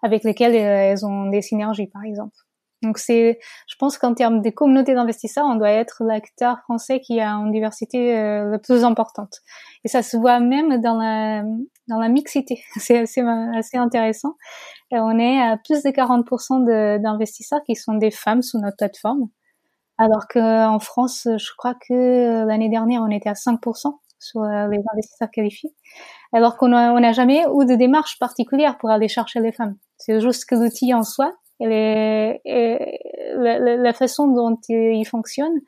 avec 0.03 0.25
lesquelles 0.25 0.55
elles 0.55 1.07
ont 1.07 1.27
des 1.27 1.43
synergies, 1.43 1.87
par 1.87 2.03
exemple. 2.05 2.37
Donc 2.83 2.99
c'est, 2.99 3.39
je 3.69 3.77
pense 3.79 3.97
qu'en 3.97 4.13
termes 4.13 4.43
de 4.43 4.51
communauté 4.51 4.95
d'investisseurs, 4.95 5.47
on 5.47 5.55
doit 5.55 5.71
être 5.71 6.03
l'acteur 6.05 6.59
français 6.65 7.01
qui 7.01 7.21
a 7.21 7.31
une 7.31 7.53
diversité 7.53 8.19
euh, 8.19 8.51
la 8.51 8.59
plus 8.59 8.83
importante. 8.85 9.39
Et 9.85 9.89
ça 9.89 10.03
se 10.03 10.17
voit 10.17 10.41
même 10.41 10.81
dans 10.81 10.99
la 10.99 11.45
dans 11.89 11.99
la 11.99 12.09
mixité. 12.09 12.63
C'est 12.77 12.99
assez 12.99 13.21
assez 13.21 13.77
intéressant. 13.77 14.35
Et 14.91 14.99
on 14.99 15.17
est 15.19 15.41
à 15.41 15.57
plus 15.59 15.83
de 15.85 15.91
40% 15.91 17.01
d'investisseurs 17.01 17.61
qui 17.65 17.77
sont 17.77 17.95
des 17.95 18.11
femmes 18.11 18.43
sous 18.43 18.59
notre 18.59 18.77
plateforme, 18.77 19.29
alors 19.99 20.27
qu'en 20.29 20.81
France, 20.81 21.29
je 21.37 21.51
crois 21.57 21.75
que 21.75 22.45
l'année 22.47 22.69
dernière, 22.69 23.03
on 23.03 23.11
était 23.11 23.29
à 23.29 23.35
5% 23.35 23.99
sur 24.19 24.43
euh, 24.43 24.69
les 24.69 24.81
investisseurs 24.93 25.31
qualifiés, 25.31 25.71
alors 26.33 26.57
qu'on 26.57 26.69
n'a 26.69 27.13
jamais 27.13 27.45
eu 27.45 27.65
de 27.65 27.75
démarche 27.75 28.19
particulière 28.19 28.79
pour 28.79 28.91
aller 28.91 29.09
chercher 29.09 29.41
les 29.41 29.53
femmes. 29.53 29.77
C'est 30.05 30.21
juste 30.21 30.47
que 30.47 30.57
l'outil 30.57 30.93
en 30.95 31.05
soi 31.05 31.33
et, 31.61 32.41
la, 33.37 33.93
façon 33.93 34.27
dont 34.27 34.59
il 34.69 35.05
fonctionne, 35.05 35.61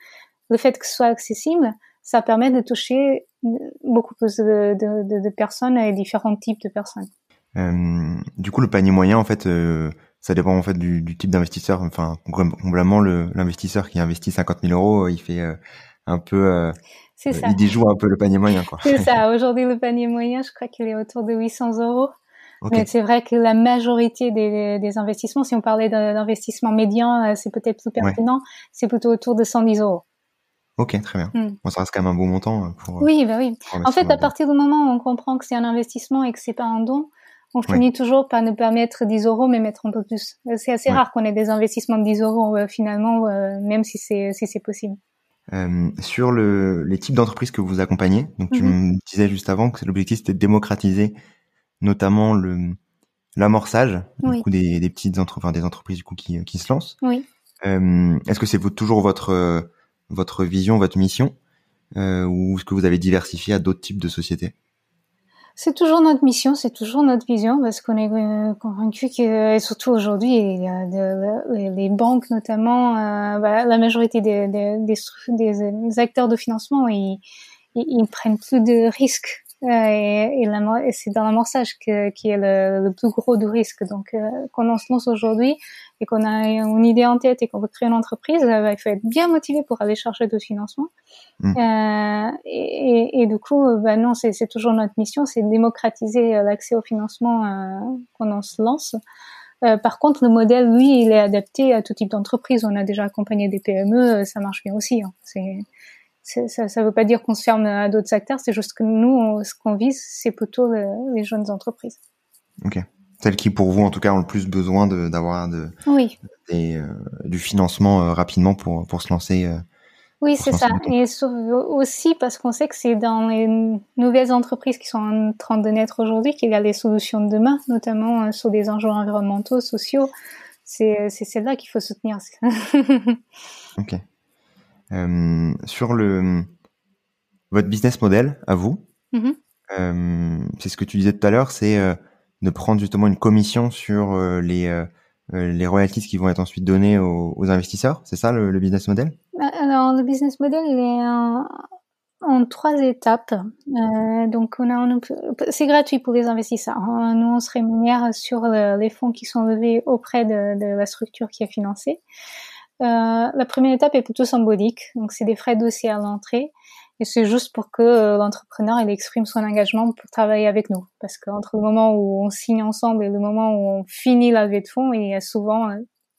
le 0.51 0.57
fait 0.57 0.77
que 0.77 0.87
ce 0.87 0.95
soit 0.95 1.07
accessible, 1.07 1.73
ça 2.03 2.21
permet 2.21 2.51
de 2.51 2.61
toucher 2.61 3.27
beaucoup 3.85 4.15
plus 4.15 4.37
de, 4.37 5.31
personnes 5.37 5.79
et 5.79 5.93
différents 5.93 6.37
types 6.37 6.61
de 6.65 6.69
personnes. 6.69 7.09
Euh, 7.57 8.17
du 8.37 8.51
coup, 8.51 8.61
le 8.61 8.69
panier 8.69 8.91
moyen, 8.91 9.19
en 9.19 9.25
fait, 9.25 9.47
euh, 9.47 9.91
ça 10.21 10.35
dépend 10.35 10.57
en 10.57 10.63
fait 10.63 10.77
du, 10.77 11.17
type 11.17 11.31
d'investisseur. 11.31 11.83
Enfin, 11.83 12.17
globalement, 12.29 13.01
l'investisseur 13.01 13.89
qui 13.89 14.01
investit 14.01 14.33
50 14.33 14.63
000 14.63 14.73
euros, 14.73 15.07
il 15.07 15.19
fait 15.19 15.41
euh, 15.41 15.55
un 16.07 16.19
peu, 16.19 16.73
ça. 17.15 17.31
il 17.31 17.55
déjoue 17.55 17.89
un 17.89 17.95
peu 17.95 18.09
le 18.09 18.17
panier 18.17 18.39
moyen, 18.39 18.65
quoi. 18.65 18.81
C'est 18.83 18.99
ça. 18.99 19.31
Aujourd'hui, 19.35 19.65
le 19.65 19.79
panier 19.79 20.09
moyen, 20.09 20.43
je 20.43 20.51
crois 20.53 20.67
qu'il 20.67 20.89
est 20.89 20.97
autour 20.97 21.23
de 21.23 21.35
800 21.35 21.79
euros. 21.79 22.09
Mais 22.71 22.87
c'est 22.87 23.03
vrai 23.03 23.23
que 23.23 23.37
la 23.37 23.55
majorité 23.55 24.31
des, 24.31 24.79
des 24.79 24.99
investissements, 24.99 25.45
si 25.45 25.55
on 25.55 25.61
parlait 25.61 25.89
d'investissement 25.89 26.73
médian, 26.73 27.25
euh, 27.25 27.35
c'est 27.35 27.53
peut-être 27.53 27.83
plus 27.83 27.91
pertinent, 27.91 28.41
c'est 28.73 28.89
plutôt 28.89 29.11
autour 29.11 29.35
de 29.35 29.45
110 29.45 29.81
euros. 29.81 30.03
Ok, 30.77 31.01
très 31.03 31.19
bien. 31.19 31.31
Hmm. 31.35 31.55
Bon, 31.63 31.71
ça 31.71 31.81
reste 31.81 31.93
quand 31.93 32.03
même 32.03 32.13
un 32.13 32.17
bon 32.17 32.27
montant. 32.27 32.65
Euh, 32.65 32.69
pour, 32.79 32.99
euh, 32.99 33.05
oui, 33.05 33.25
bah 33.27 33.39
oui. 33.39 33.57
En 33.85 33.93
fait, 33.93 34.11
à 34.11 34.17
partir 34.17 34.49
du 34.49 34.57
moment 34.57 34.89
où 34.89 34.95
on 34.95 34.99
comprend 34.99 35.39
que 35.39 35.45
c'est 35.45 35.55
un 35.55 35.65
investissement 35.65 36.25
et 36.25 36.33
que 36.33 36.41
c'est 36.41 36.53
pas 36.53 36.65
un 36.65 36.81
don, 36.81 37.11
on 37.57 37.63
finit 37.63 37.93
toujours 37.93 38.27
par 38.27 38.43
ne 38.43 38.51
pas 38.51 38.73
mettre 38.73 39.05
10 39.05 39.27
euros, 39.27 39.47
mais 39.47 39.61
mettre 39.61 39.87
un 39.87 39.93
peu 39.93 40.03
plus. 40.03 40.41
C'est 40.57 40.73
assez 40.73 40.91
rare 40.91 41.13
qu'on 41.13 41.25
ait 41.25 41.33
des 41.33 41.51
investissements 41.51 41.99
de 41.99 42.05
10 42.05 42.23
euros 42.23 42.57
finalement, 42.67 43.29
même 43.61 43.85
si 43.85 43.97
c'est 43.97 44.33
si 44.33 44.49
c'est 44.49 44.59
possible. 44.59 44.97
Euh, 45.53 45.91
sur 46.01 46.31
le, 46.31 46.85
les 46.85 46.99
types 46.99 47.15
d'entreprises 47.15 47.51
que 47.51 47.61
vous 47.61 47.81
accompagnez, 47.81 48.29
donc 48.39 48.51
tu 48.51 48.63
mhm. 48.63 48.93
me 48.93 48.99
disais 49.07 49.29
juste 49.29 49.51
avant 49.51 49.71
que 49.71 49.85
l'objectif 49.85 50.19
c'était 50.19 50.33
de 50.33 50.39
démocratiser 50.39 51.13
notamment 51.85 52.35
le 52.35 52.75
l'amorçage 53.37 54.01
du 54.23 54.43
coup 54.43 54.51
des, 54.51 54.79
des 54.79 54.91
petites 54.91 55.19
entreprises, 55.19 55.53
des 55.53 55.65
entreprises 55.65 55.97
du 55.97 56.05
coup 56.05 56.15
qui, 56.15 56.45
qui 56.45 56.59
se 56.59 56.73
lancent. 56.73 56.97
Oui. 57.03 57.25
Euh, 57.67 58.19
est-ce 58.29 58.39
que 58.39 58.47
c'est 58.47 58.61
toujours 58.75 59.01
votre 59.01 59.69
votre 60.11 60.45
vision, 60.45 60.79
votre 60.79 60.99
mission, 60.99 61.35
euh, 61.97 62.25
ou 62.25 62.57
est-ce 62.57 62.65
que 62.65 62.75
vous 62.75 62.85
avez 62.85 62.99
diversifié 62.99 63.55
à 63.55 63.59
d'autres 63.59 63.81
types 63.81 64.01
de 64.01 64.09
sociétés? 64.09 64.55
C'est 65.57 65.75
toujours 65.75 66.01
notre 66.01 66.25
mission, 66.25 66.57
c'est 66.57 66.73
toujours 66.73 67.05
notre 67.05 67.27
vision, 67.27 67.61
parce 67.63 67.81
qu'on 67.81 67.97
est 67.97 68.11
euh, 68.11 68.55
convaincu 68.55 69.09
que, 69.09 69.55
et 69.55 69.61
surtout 69.61 69.93
aujourd'hui, 69.93 70.59
les 70.59 71.89
banques 71.91 72.29
notamment, 72.31 72.97
euh, 72.97 73.39
bah, 73.39 73.65
la 73.65 73.79
majorité 73.79 74.21
des, 74.21 74.49
des, 74.49 74.77
des, 74.79 75.99
acteurs 76.01 76.27
de 76.27 76.35
financement, 76.35 76.89
ils, 76.89 77.21
ils, 77.77 77.85
ils 77.87 78.09
prennent 78.09 78.39
plus 78.39 78.61
de 78.61 78.91
risques 78.91 79.44
euh, 79.65 79.69
et, 79.69 80.43
et, 80.43 80.93
c'est 80.93 81.11
dans 81.11 81.25
l'amorçage 81.25 81.79
que, 81.79 82.11
qui 82.11 82.29
est 82.29 82.37
le, 82.37 82.85
le, 82.85 82.93
plus 82.93 83.09
gros 83.09 83.39
du 83.39 83.47
risque. 83.47 83.83
Donc, 83.85 84.13
euh, 84.13 84.19
quand 84.53 84.67
on 84.69 84.77
se 84.77 84.93
lance 84.93 85.09
aujourd'hui 85.09 85.57
et 86.01 86.07
qu'on 86.07 86.23
a 86.23 86.49
une 86.49 86.85
idée 86.85 87.07
en 87.07 87.17
tête 87.17 87.41
et 87.41 87.49
qu'on 87.49 87.61
veut 87.61 87.69
créer 87.69 87.89
une 87.89 87.95
entreprise, 87.95 88.43
euh, 88.43 88.73
il 88.73 88.79
faut 88.79 88.91
être 88.91 89.05
bien 89.05 89.27
motivé 89.29 89.63
pour 89.67 89.81
aller 89.81 89.95
chercher 89.95 90.27
de 90.27 90.39
financement. 90.39 90.89
Mmh. 91.41 91.57
Euh, 91.57 92.31
et, 92.45 93.23
et, 93.23 93.27
du 93.27 93.39
coup, 93.39 93.65
ben 93.79 94.01
non, 94.03 94.13
c'est 94.13 94.47
toujours 94.49 94.73
notre 94.73 94.95
mission, 94.99 95.25
c'est 95.25 95.43
démocratiser 95.43 96.33
l'accès 96.43 96.75
au 96.75 96.83
financement 96.83 97.47
euh, 97.47 97.81
quand 98.13 98.31
on 98.31 98.43
se 98.43 98.61
lance. 98.61 98.97
par 99.83 99.99
contre, 99.99 100.25
le 100.25 100.31
modèle, 100.31 100.75
lui, 100.75 101.05
il 101.05 101.11
est 101.11 101.21
adapté 101.21 101.73
à 101.73 101.81
tout 101.81 101.95
type 101.95 102.11
d'entreprise. 102.11 102.67
On 102.67 102.77
a 102.77 102.85
déjà 102.85 103.05
accompagné 103.05 103.49
des 103.49 103.61
PME, 103.61 104.25
ça 104.25 104.41
marche 104.41 104.63
bien 104.63 104.75
aussi. 104.75 105.03
Hein. 105.03 105.13
C'est 105.23 105.59
ça 106.25 106.43
ne 106.43 106.85
veut 106.85 106.93
pas 106.93 107.05
dire 107.05 107.23
qu'on 107.23 107.35
se 107.35 107.43
ferme 107.43 107.67
à 107.67 107.89
d'autres 107.89 108.09
secteurs, 108.09 108.41
c'est 108.41 108.53
juste 108.53 108.73
que 108.73 108.83
nous, 108.83 109.45
ce 109.45 109.55
qu'on 109.55 109.77
vise, 109.77 110.03
c'est 110.07 110.33
plutôt 110.33 110.73
les 110.73 111.23
jeunes 111.23 111.51
entreprises. 111.51 112.01
Ok. 112.65 112.79
Celles 113.23 113.37
qui, 113.37 113.51
pour 113.51 113.71
vous, 113.71 113.83
en 113.83 113.91
tout 113.91 114.01
cas, 114.01 114.13
ont 114.13 114.19
le 114.19 114.27
plus 114.27 114.47
besoin 114.47 114.87
d'avoir 114.87 115.49
de, 115.49 115.71
oui. 115.87 116.19
euh, 116.53 116.87
du 117.25 117.39
financement 117.39 118.03
euh, 118.03 118.13
rapidement 118.13 118.55
pour, 118.55 118.87
pour 118.87 119.01
se 119.01 119.13
lancer. 119.13 119.47
Euh, 119.47 119.59
oui, 120.21 120.37
c'est 120.37 120.53
ça. 120.53 120.69
Et 120.91 121.05
aussi 121.51 122.15
parce 122.15 122.39
qu'on 122.39 122.53
sait 122.53 122.69
que 122.69 122.77
c'est 122.77 122.97
dans 122.97 123.29
les 123.29 123.47
nouvelles 123.97 124.33
entreprises 124.33 124.79
qui 124.79 124.89
sont 124.89 124.99
en 124.99 125.33
train 125.33 125.59
de 125.59 125.69
naître 125.69 126.03
aujourd'hui 126.03 126.35
qu'il 126.35 126.51
y 126.51 126.55
a 126.55 126.61
les 126.61 126.73
solutions 126.73 127.21
de 127.21 127.31
demain, 127.31 127.59
notamment 127.69 128.33
sur 128.33 128.51
des 128.51 128.71
enjeux 128.71 128.91
environnementaux, 128.91 129.61
sociaux. 129.61 130.11
C'est 130.65 131.09
celle-là 131.11 131.57
qu'il 131.57 131.69
faut 131.69 131.81
soutenir. 131.81 132.19
ok. 133.79 133.97
Euh, 134.95 135.53
sur 135.65 135.93
le 135.93 136.45
votre 137.51 137.69
business 137.69 138.01
model 138.01 138.39
à 138.47 138.55
vous, 138.55 138.85
mm-hmm. 139.13 139.35
euh, 139.79 140.39
c'est 140.59 140.69
ce 140.69 140.77
que 140.77 140.85
tu 140.85 140.99
disais 140.99 141.13
tout 141.13 141.27
à 141.27 141.31
l'heure, 141.31 141.51
c'est 141.51 141.79
euh, 141.79 141.95
de 142.43 142.51
prendre 142.51 142.81
justement 142.81 143.07
une 143.07 143.17
commission 143.17 143.71
sur 143.71 144.17
les 144.41 144.85
les 145.33 145.67
royalties 145.67 146.03
qui 146.03 146.19
vont 146.19 146.29
être 146.29 146.39
ensuite 146.39 146.65
données 146.65 146.99
aux, 146.99 147.51
investisseurs. 147.51 148.03
C'est 148.05 148.17
ça 148.17 148.31
le, 148.31 148.59
business 148.59 148.89
model? 148.89 149.13
Alors 149.41 149.95
le 149.95 150.03
business 150.03 150.39
model 150.39 150.63
il 150.67 150.79
est 150.79 152.27
en, 152.27 152.45
trois 152.45 152.79
étapes. 152.83 153.35
donc 154.29 154.57
on 154.59 154.69
a 154.71 154.99
c'est 155.49 155.67
gratuit 155.67 155.99
pour 155.99 156.13
les 156.13 156.27
investisseurs. 156.27 156.79
Nous 156.79 157.27
on 157.27 157.41
se 157.41 157.51
rémunère 157.51 158.13
sur 158.13 158.43
les 158.43 158.91
fonds 158.91 159.13
qui 159.13 159.25
sont 159.25 159.45
levés 159.45 159.83
auprès 159.87 160.27
de, 160.27 160.59
de 160.59 160.77
la 160.77 160.85
structure 160.85 161.29
qui 161.31 161.43
est 161.43 161.51
financée. 161.51 162.03
Euh, 162.83 163.31
la 163.33 163.47
première 163.47 163.73
étape 163.73 163.95
est 163.95 164.03
plutôt 164.03 164.25
symbolique, 164.25 164.81
donc 164.97 165.13
c'est 165.13 165.25
des 165.25 165.37
frais 165.37 165.55
dossiers 165.55 165.91
à 165.91 165.99
l'entrée, 165.99 166.51
et 166.99 167.05
c'est 167.05 167.25
juste 167.25 167.55
pour 167.55 167.71
que 167.71 167.83
euh, 167.83 168.17
l'entrepreneur 168.17 168.81
il 168.81 168.91
exprime 168.91 169.27
son 169.27 169.45
engagement 169.45 169.93
pour 169.93 170.11
travailler 170.11 170.49
avec 170.49 170.71
nous, 170.71 170.85
parce 171.01 171.17
qu'entre 171.17 171.57
le 171.57 171.63
moment 171.63 171.95
où 171.95 172.25
on 172.25 172.31
signe 172.31 172.63
ensemble 172.63 173.05
et 173.05 173.09
le 173.09 173.21
moment 173.21 173.55
où 173.55 173.81
on 173.81 173.85
finit 173.87 174.33
la 174.33 174.47
levée 174.47 174.61
de 174.61 174.69
fonds, 174.69 174.93
il 174.93 175.09
y 175.09 175.15
a 175.15 175.21
souvent 175.21 175.71
euh, 175.71 175.77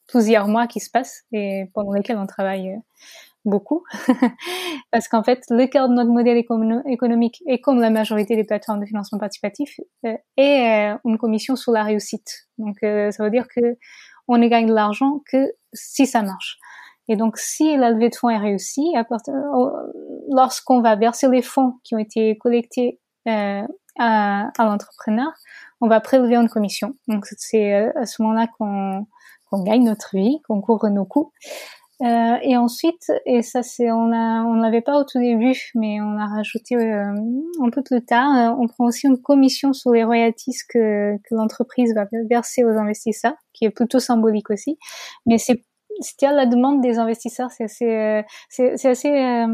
plusieurs 0.07 0.47
mois 0.47 0.67
qui 0.67 0.79
se 0.79 0.89
passent 0.89 1.23
et 1.33 1.65
pendant 1.73 1.91
lesquels 1.91 2.17
on 2.17 2.27
travaille 2.27 2.79
beaucoup, 3.43 3.83
parce 4.91 5.07
qu'en 5.09 5.23
fait 5.23 5.43
le 5.49 5.67
cœur 5.67 5.89
de 5.89 5.93
notre 5.93 6.09
modèle 6.09 6.37
économique 6.37 7.43
et 7.47 7.59
comme 7.59 7.79
la 7.79 7.89
majorité 7.89 8.35
des 8.35 8.43
plateformes 8.45 8.79
de 8.79 8.85
financement 8.85 9.19
participatif 9.19 9.79
est 10.37 10.95
une 11.05 11.17
commission 11.19 11.55
sur 11.55 11.71
la 11.71 11.83
réussite. 11.83 12.47
Donc 12.57 12.77
ça 12.81 13.23
veut 13.23 13.29
dire 13.29 13.47
que 13.47 13.77
on 14.27 14.37
ne 14.37 14.47
gagne 14.47 14.67
de 14.67 14.73
l'argent 14.73 15.21
que 15.31 15.53
si 15.73 16.07
ça 16.07 16.21
marche. 16.21 16.57
Et 17.07 17.15
donc, 17.15 17.37
si 17.37 17.77
la 17.77 17.91
levée 17.91 18.09
de 18.09 18.15
fonds 18.15 18.29
est 18.29 18.37
réussie, 18.37 18.93
lorsqu'on 20.29 20.81
va 20.81 20.95
verser 20.95 21.27
les 21.29 21.43
fonds 21.43 21.75
qui 21.83 21.95
ont 21.95 21.99
été 21.99 22.37
collectés 22.37 22.99
euh, 23.27 23.61
à, 23.99 24.51
l'entrepreneur, 24.57 25.31
on 25.81 25.87
va 25.87 25.99
prélever 25.99 26.35
une 26.35 26.49
commission. 26.49 26.95
Donc, 27.07 27.25
c'est 27.37 27.73
euh, 27.73 27.91
à 27.95 28.05
ce 28.05 28.21
moment-là 28.23 28.47
qu'on 28.57 29.05
gagne 29.63 29.83
notre 29.83 30.15
vie, 30.15 30.39
qu'on 30.47 30.61
couvre 30.61 30.89
nos 30.89 31.05
coûts. 31.05 31.31
Euh, 32.01 32.35
et 32.41 32.57
ensuite, 32.57 33.09
et 33.25 33.41
ça 33.41 33.63
c'est 33.63 33.89
on 33.89 34.11
a 34.11 34.61
l'avait 34.61 34.81
pas 34.81 34.99
au 34.99 35.05
tout 35.05 35.19
début, 35.19 35.57
mais 35.75 36.01
on 36.01 36.17
a 36.17 36.25
rajouté 36.27 36.75
euh, 36.75 37.13
un 37.61 37.69
peu 37.69 37.83
plus 37.83 38.03
tard. 38.03 38.35
Euh, 38.35 38.55
on 38.59 38.67
prend 38.67 38.85
aussi 38.85 39.07
une 39.07 39.21
commission 39.21 39.71
sur 39.71 39.91
les 39.91 40.03
royalties 40.03 40.57
que 40.67 41.15
l'entreprise 41.31 41.93
va 41.95 42.05
verser 42.29 42.65
aux 42.65 42.77
investisseurs, 42.77 43.35
qui 43.55 43.65
est 43.65 43.71
plutôt 43.71 43.99
symbolique 43.99 44.49
aussi. 44.49 44.77
Mais 45.25 45.37
c'est 45.37 45.63
c'était 46.01 46.27
à 46.27 46.33
la 46.33 46.45
demande 46.45 46.81
des 46.81 46.99
investisseurs. 46.99 47.51
C'est 47.51 47.65
assez 47.65 47.89
euh, 47.89 48.21
c'est 48.49 48.85
assez 48.85 49.45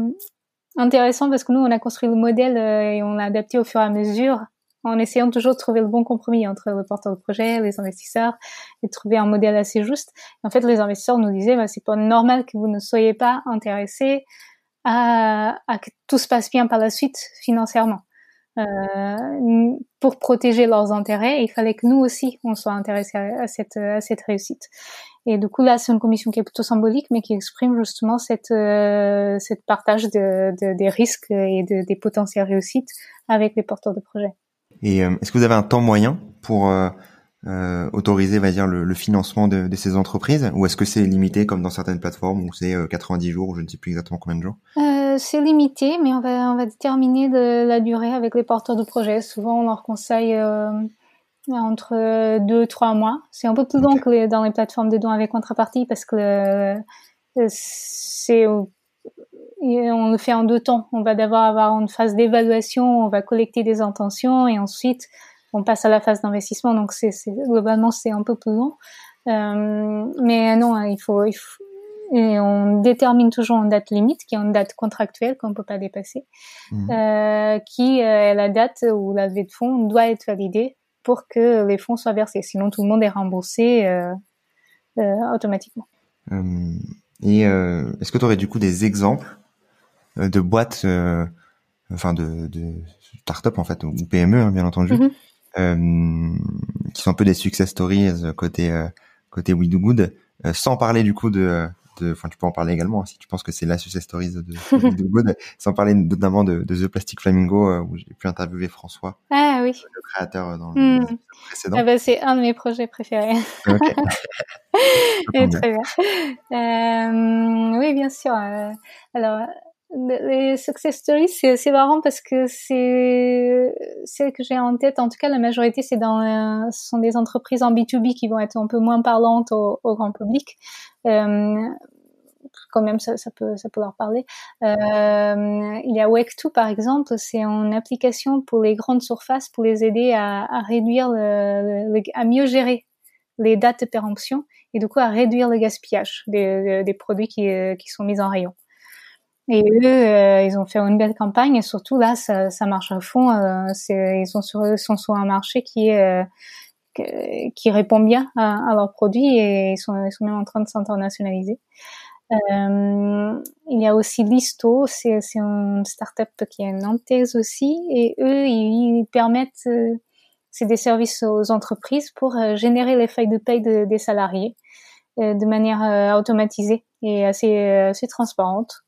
intéressant 0.76 1.30
parce 1.30 1.44
que 1.44 1.52
nous 1.52 1.60
on 1.60 1.70
a 1.70 1.78
construit 1.78 2.08
le 2.08 2.16
modèle 2.16 2.56
et 2.56 3.02
on 3.02 3.14
l'a 3.14 3.24
adapté 3.24 3.58
au 3.58 3.64
fur 3.64 3.80
et 3.80 3.84
à 3.84 3.90
mesure 3.90 4.40
en 4.84 4.98
essayant 4.98 5.30
toujours 5.30 5.52
de 5.52 5.58
trouver 5.58 5.80
le 5.80 5.86
bon 5.86 6.04
compromis 6.04 6.46
entre 6.46 6.70
le 6.70 6.84
porteur 6.84 7.14
de 7.14 7.20
projet, 7.20 7.60
les 7.60 7.78
investisseurs, 7.78 8.34
et 8.82 8.88
trouver 8.88 9.16
un 9.16 9.26
modèle 9.26 9.56
assez 9.56 9.84
juste. 9.84 10.12
En 10.42 10.50
fait, 10.50 10.60
les 10.60 10.80
investisseurs 10.80 11.18
nous 11.18 11.32
disaient, 11.32 11.56
bah, 11.56 11.68
c'est 11.68 11.84
pas 11.84 11.96
normal 11.96 12.44
que 12.44 12.56
vous 12.56 12.68
ne 12.68 12.78
soyez 12.78 13.14
pas 13.14 13.42
intéressés 13.46 14.24
à, 14.84 15.56
à, 15.68 15.78
que 15.78 15.90
tout 16.08 16.18
se 16.18 16.26
passe 16.26 16.50
bien 16.50 16.66
par 16.66 16.78
la 16.78 16.90
suite 16.90 17.16
financièrement. 17.42 18.00
Euh, 18.58 19.70
pour 19.98 20.18
protéger 20.18 20.66
leurs 20.66 20.92
intérêts, 20.92 21.42
il 21.42 21.48
fallait 21.48 21.74
que 21.74 21.86
nous 21.86 21.98
aussi 21.98 22.38
on 22.44 22.54
soit 22.54 22.72
intéressés 22.72 23.16
à, 23.16 23.46
cette 23.46 23.76
à 23.76 24.00
cette 24.00 24.20
réussite. 24.22 24.68
Et 25.24 25.38
du 25.38 25.48
coup 25.48 25.62
là, 25.62 25.78
c'est 25.78 25.92
une 25.92 26.00
commission 26.00 26.30
qui 26.30 26.40
est 26.40 26.42
plutôt 26.42 26.62
symbolique, 26.62 27.06
mais 27.10 27.22
qui 27.22 27.32
exprime 27.32 27.78
justement 27.78 28.18
cette 28.18 28.50
euh, 28.50 29.38
cette 29.38 29.64
partage 29.64 30.04
de, 30.10 30.52
de, 30.60 30.76
des 30.76 30.88
risques 30.88 31.30
et 31.30 31.62
de, 31.62 31.86
des 31.86 31.96
potentielles 31.96 32.46
réussites 32.46 32.90
avec 33.28 33.54
les 33.56 33.62
porteurs 33.62 33.94
de 33.94 34.00
projets. 34.00 34.34
Et 34.82 35.04
euh, 35.04 35.16
est-ce 35.22 35.32
que 35.32 35.38
vous 35.38 35.44
avez 35.44 35.54
un 35.54 35.62
temps 35.62 35.80
moyen 35.80 36.18
pour 36.42 36.68
euh, 36.68 36.90
euh, 37.46 37.88
autoriser, 37.92 38.38
va 38.38 38.50
dire, 38.50 38.66
le, 38.66 38.84
le 38.84 38.94
financement 38.94 39.48
de, 39.48 39.66
de, 39.68 39.76
ces 39.76 39.96
entreprises, 39.96 40.50
ou 40.54 40.66
est-ce 40.66 40.76
que 40.76 40.84
c'est 40.84 41.04
limité 41.04 41.46
comme 41.46 41.62
dans 41.62 41.70
certaines 41.70 42.00
plateformes 42.00 42.42
où 42.44 42.52
c'est 42.52 42.74
90 42.90 43.30
jours 43.30 43.48
ou 43.50 43.54
je 43.54 43.62
ne 43.62 43.68
sais 43.68 43.78
plus 43.78 43.92
exactement 43.92 44.18
combien 44.18 44.36
de 44.36 44.42
jours? 44.42 44.56
C'est 45.18 45.40
limité, 45.40 45.98
mais 45.98 46.12
on 46.12 46.20
va 46.20 46.52
on 46.52 46.56
va 46.56 46.66
déterminer 46.66 47.28
de 47.28 47.66
la 47.66 47.80
durée 47.80 48.12
avec 48.12 48.34
les 48.34 48.42
porteurs 48.42 48.76
de 48.76 48.84
projets. 48.84 49.20
Souvent, 49.20 49.60
on 49.60 49.62
leur 49.62 49.82
conseille 49.82 50.36
entre 51.50 52.38
deux 52.46 52.66
trois 52.66 52.94
mois. 52.94 53.22
C'est 53.30 53.46
un 53.46 53.54
peu 53.54 53.66
plus 53.66 53.80
long 53.80 53.96
que 53.96 54.26
dans 54.26 54.44
les 54.44 54.50
plateformes 54.50 54.88
de 54.88 54.98
dons 54.98 55.10
avec 55.10 55.30
contrepartie 55.30 55.86
parce 55.86 56.04
que 56.04 56.74
c'est 57.48 58.46
on 59.62 60.10
le 60.10 60.18
fait 60.18 60.32
en 60.32 60.44
deux 60.44 60.60
temps. 60.60 60.88
On 60.92 61.02
va 61.02 61.14
d'abord 61.14 61.40
avoir 61.40 61.78
une 61.78 61.88
phase 61.88 62.14
d'évaluation, 62.14 63.04
on 63.04 63.08
va 63.08 63.22
collecter 63.22 63.62
des 63.62 63.80
intentions 63.80 64.48
et 64.48 64.58
ensuite 64.58 65.06
on 65.52 65.62
passe 65.62 65.84
à 65.84 65.88
la 65.88 66.00
phase 66.00 66.22
d'investissement. 66.22 66.74
Donc 66.74 66.92
c'est 66.92 67.10
globalement 67.26 67.90
c'est 67.90 68.10
un 68.10 68.22
peu 68.22 68.34
plus 68.34 68.52
long. 68.52 68.74
Euh, 69.28 70.12
mais 70.20 70.56
non, 70.56 70.80
il 70.82 70.98
faut, 71.00 71.24
il 71.24 71.32
faut, 71.32 71.62
et 72.14 72.38
on 72.38 72.82
détermine 72.82 73.30
toujours 73.30 73.56
une 73.62 73.70
date 73.70 73.90
limite, 73.90 74.20
qui 74.26 74.34
est 74.34 74.38
une 74.38 74.52
date 74.52 74.74
contractuelle 74.74 75.36
qu'on 75.38 75.48
ne 75.48 75.54
peut 75.54 75.62
pas 75.62 75.78
dépasser, 75.78 76.26
mmh. 76.70 76.90
euh, 76.90 77.58
qui 77.60 78.00
est 78.00 78.34
la 78.34 78.48
date 78.50 78.84
où 78.92 79.14
la 79.14 79.28
levée 79.28 79.44
de 79.44 79.50
fonds 79.50 79.86
doit 79.88 80.08
être 80.08 80.26
validée 80.26 80.76
pour 81.02 81.26
que 81.26 81.66
les 81.66 81.78
fonds 81.78 81.96
soient 81.96 82.12
versés. 82.12 82.42
Sinon, 82.42 82.70
tout 82.70 82.82
le 82.82 82.88
monde 82.88 83.02
est 83.02 83.08
remboursé 83.08 83.86
euh, 83.86 84.12
euh, 84.98 85.34
automatiquement. 85.34 85.88
Euh, 86.30 86.74
et 87.22 87.46
euh, 87.46 87.92
est-ce 88.00 88.12
que 88.12 88.18
tu 88.18 88.24
aurais 88.24 88.36
du 88.36 88.48
coup 88.48 88.58
des 88.58 88.84
exemples 88.84 89.38
euh, 90.18 90.28
de 90.28 90.40
boîtes, 90.40 90.82
euh, 90.84 91.24
enfin 91.92 92.14
de, 92.14 92.46
de 92.46 92.74
start-up 93.20 93.58
en 93.58 93.64
fait, 93.64 93.84
ou 93.84 93.94
PME 94.10 94.38
hein, 94.38 94.50
bien 94.50 94.66
entendu, 94.66 94.94
mm-hmm. 95.56 96.92
qui 96.92 97.02
sont 97.02 97.10
un 97.10 97.14
peu 97.14 97.24
des 97.24 97.34
success 97.34 97.70
stories 97.70 98.10
côté 98.36 98.70
côté 99.30 99.52
We 99.52 99.68
Do 99.68 99.78
Good, 99.78 100.14
sans 100.52 100.76
parler 100.76 101.02
du 101.02 101.14
coup 101.14 101.30
de 101.30 101.68
enfin 102.02 102.28
tu 102.28 102.38
peux 102.38 102.46
en 102.46 102.52
parler 102.52 102.72
également 102.72 103.02
hein, 103.02 103.06
si 103.06 103.18
tu 103.18 103.28
penses 103.28 103.42
que 103.42 103.52
c'est 103.52 103.66
la 103.66 103.78
success 103.78 104.02
stories 104.02 104.32
de, 104.32 104.40
de, 104.40 105.02
Good, 105.02 105.36
sans 105.58 105.72
parler 105.72 105.94
notamment 105.94 106.44
de, 106.44 106.62
de, 106.62 106.74
The 106.74 106.88
Plastic 106.88 107.20
Flamingo 107.20 107.68
euh, 107.68 107.80
où 107.80 107.96
j'ai 107.96 108.14
pu 108.18 108.26
interviewer 108.26 108.68
François, 108.68 109.18
ah, 109.30 109.60
oui. 109.62 109.72
le 109.94 110.00
créateur 110.12 110.48
euh, 110.48 110.58
dans 110.58 110.72
le 110.72 111.00
hmm. 111.00 111.18
précédent. 111.46 111.76
Ah 111.78 111.84
bah, 111.84 111.98
c'est 111.98 112.20
un 112.20 112.36
de 112.36 112.40
mes 112.40 112.54
projets 112.54 112.86
préférés. 112.86 113.36
Okay. 113.66 113.94
Et 115.34 115.48
très 115.48 115.70
bien. 115.70 115.82
Euh, 116.52 117.78
oui, 117.78 117.94
bien 117.94 118.08
sûr. 118.08 118.32
Euh, 118.32 118.70
alors, 119.14 119.46
les 119.94 120.56
success 120.56 120.96
stories, 120.96 121.28
c'est 121.28 121.70
marrant 121.70 122.00
parce 122.00 122.20
que 122.22 122.46
c'est 122.46 123.74
celles 124.04 124.32
que 124.32 124.42
j'ai 124.42 124.58
en 124.58 124.76
tête. 124.76 124.98
En 124.98 125.08
tout 125.08 125.18
cas, 125.20 125.28
la 125.28 125.38
majorité, 125.38 125.82
c'est 125.82 125.98
dans, 125.98 126.70
ce 126.70 126.88
sont 126.88 126.98
des 126.98 127.16
entreprises 127.16 127.62
en 127.62 127.72
B2B 127.72 128.14
qui 128.14 128.28
vont 128.28 128.38
être 128.38 128.56
un 128.56 128.66
peu 128.66 128.78
moins 128.78 129.02
parlantes 129.02 129.52
au, 129.52 129.80
au 129.82 129.94
grand 129.94 130.12
public. 130.12 130.56
Euh, 131.06 131.68
quand 132.70 132.82
même 132.82 133.00
ça, 133.00 133.14
peut 133.34 133.54
leur 133.76 133.94
parler. 133.94 134.26
Euh, 134.62 135.80
il 135.84 135.94
y 135.94 136.00
a 136.00 136.08
Wake2 136.08 136.50
par 136.52 136.68
exemple, 136.68 137.14
c'est 137.16 137.42
une 137.42 137.72
application 137.72 138.40
pour 138.42 138.62
les 138.62 138.74
grandes 138.74 139.02
surfaces 139.02 139.48
pour 139.48 139.64
les 139.64 139.84
aider 139.84 140.12
à, 140.12 140.46
réduire 140.66 141.08
à 141.08 142.24
mieux 142.24 142.46
gérer 142.46 142.84
les 143.38 143.56
dates 143.56 143.80
de 143.80 143.86
péremption 143.86 144.44
et 144.74 144.78
du 144.80 144.88
coup 144.88 145.00
à 145.00 145.08
réduire 145.08 145.48
le 145.48 145.58
gaspillage 145.58 146.24
des, 146.26 146.96
produits 146.98 147.28
qui, 147.28 147.48
qui 147.78 147.88
sont 147.88 148.04
mis 148.04 148.20
en 148.20 148.28
rayon. 148.28 148.54
Et 149.48 149.62
eux, 149.62 149.86
euh, 149.86 150.42
ils 150.42 150.56
ont 150.56 150.66
fait 150.66 150.78
une 150.78 150.98
belle 150.98 151.14
campagne 151.14 151.56
et 151.56 151.62
surtout 151.62 151.98
là, 151.98 152.14
ça, 152.14 152.48
marche 152.66 152.92
à 152.92 153.00
fond. 153.00 153.30
Euh, 153.30 153.66
ils 153.90 154.26
sont 154.26 154.42
sur, 154.42 154.78
sont 154.78 154.96
sur 154.96 155.14
un 155.14 155.24
marché 155.24 155.62
qui 155.62 155.88
est 155.88 156.24
qui 156.94 157.70
répond 157.70 158.00
bien 158.00 158.30
à, 158.36 158.70
à, 158.70 158.74
leurs 158.74 158.92
produits 158.92 159.38
et 159.38 159.72
ils 159.72 159.78
sont, 159.78 159.94
ils 160.04 160.12
sont 160.12 160.24
même 160.24 160.38
en 160.38 160.44
train 160.44 160.60
de 160.60 160.68
s'internationaliser. 160.68 161.58
Euh, 162.32 163.42
il 163.68 163.82
y 163.82 163.86
a 163.86 163.94
aussi 163.94 164.24
Listo, 164.24 164.86
c'est 164.86 165.20
une 165.34 165.84
startup 165.84 166.30
qui 166.50 166.62
est 166.62 166.72
nantaise 166.72 167.36
aussi, 167.36 167.78
et 167.90 168.14
eux, 168.20 168.46
ils, 168.46 169.06
permettent, 169.12 169.66
euh, 169.66 169.96
c'est 170.50 170.66
des 170.66 170.76
services 170.76 171.22
aux 171.22 171.50
entreprises 171.50 172.10
pour 172.10 172.36
euh, 172.36 172.56
générer 172.56 172.96
les 172.96 173.08
feuilles 173.08 173.28
de 173.28 173.38
paye 173.38 173.60
de, 173.60 173.84
des 173.84 173.98
salariés 173.98 174.56
euh, 175.18 175.34
de 175.34 175.46
manière 175.46 176.16
automatisée 176.16 176.84
et 177.02 177.26
assez, 177.26 177.58
assez 177.58 178.06
transparente. 178.08 178.82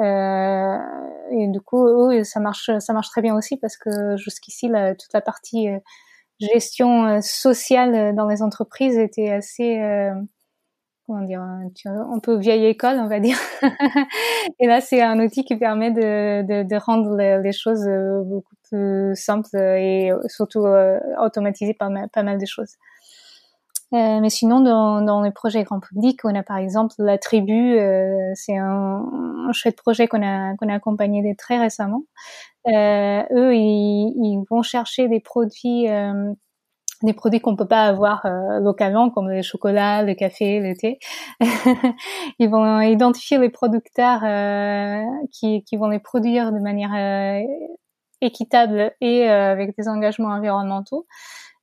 et 0.00 1.48
du 1.48 1.60
coup, 1.60 1.86
eux, 1.86 2.24
ça 2.24 2.40
marche, 2.40 2.70
ça 2.78 2.92
marche 2.92 3.08
très 3.10 3.22
bien 3.22 3.36
aussi 3.36 3.56
parce 3.58 3.76
que 3.76 4.16
jusqu'ici, 4.16 4.68
toute 4.98 5.12
la 5.12 5.20
partie 5.20 5.68
gestion 6.40 7.20
sociale 7.20 8.14
dans 8.14 8.26
les 8.26 8.42
entreprises 8.42 8.96
était 8.96 9.30
assez 9.30 9.80
comment 11.08 11.22
dire, 11.22 11.40
un 11.40 12.18
peu 12.22 12.36
vieille 12.36 12.66
école, 12.66 12.98
on 12.98 13.08
va 13.08 13.18
dire. 13.18 13.38
et 14.60 14.66
là, 14.66 14.82
c'est 14.82 15.00
un 15.00 15.18
outil 15.24 15.42
qui 15.42 15.56
permet 15.56 15.90
de, 15.90 16.42
de, 16.42 16.68
de 16.68 16.76
rendre 16.76 17.16
les, 17.16 17.52
choses 17.52 17.86
euh, 17.88 18.22
beaucoup 18.24 18.54
plus 18.68 19.16
simples 19.16 19.56
et 19.56 20.12
surtout 20.26 20.66
euh, 20.66 20.98
automatiser 21.18 21.72
pas 21.72 21.88
mal, 21.88 22.10
pas 22.10 22.22
mal 22.22 22.38
de 22.38 22.44
choses. 22.44 22.74
Euh, 23.94 24.20
mais 24.20 24.28
sinon, 24.28 24.60
dans, 24.60 25.00
dans 25.00 25.22
les 25.22 25.30
projets 25.30 25.64
grand 25.64 25.80
public, 25.80 26.20
on 26.24 26.34
a 26.34 26.42
par 26.42 26.58
exemple 26.58 26.94
la 26.98 27.16
tribu. 27.16 27.78
Euh, 27.78 28.32
c'est 28.34 28.56
un, 28.56 29.02
un, 29.48 29.52
chouette 29.52 29.76
projet 29.76 30.08
qu'on 30.08 30.22
a 30.22 30.54
qu'on 30.56 30.68
a 30.68 30.74
accompagné 30.74 31.34
très 31.36 31.58
récemment. 31.58 32.02
Euh, 32.66 33.22
eux, 33.32 33.54
ils, 33.54 34.12
ils, 34.16 34.44
vont 34.50 34.62
chercher 34.62 35.08
des 35.08 35.20
produits 35.20 35.88
euh, 35.88 36.32
des 37.02 37.14
produits 37.14 37.40
qu'on 37.40 37.56
peut 37.56 37.68
pas 37.68 37.84
avoir 37.84 38.26
euh, 38.26 38.60
localement 38.60 39.08
comme 39.10 39.28
le 39.30 39.40
chocolat, 39.42 40.02
le 40.02 40.14
café, 40.14 40.60
le 40.60 40.74
thé. 40.76 40.98
Ils 42.38 42.50
vont 42.50 42.80
identifier 42.80 43.38
les 43.38 43.50
producteurs 43.50 44.20
qui, 45.32 45.64
qui 45.64 45.76
vont 45.76 45.88
les 45.88 46.00
produire 46.00 46.52
de 46.52 46.58
manière 46.58 47.44
équitable 48.20 48.92
et 49.00 49.28
avec 49.28 49.76
des 49.78 49.88
engagements 49.88 50.30
environnementaux. 50.30 51.06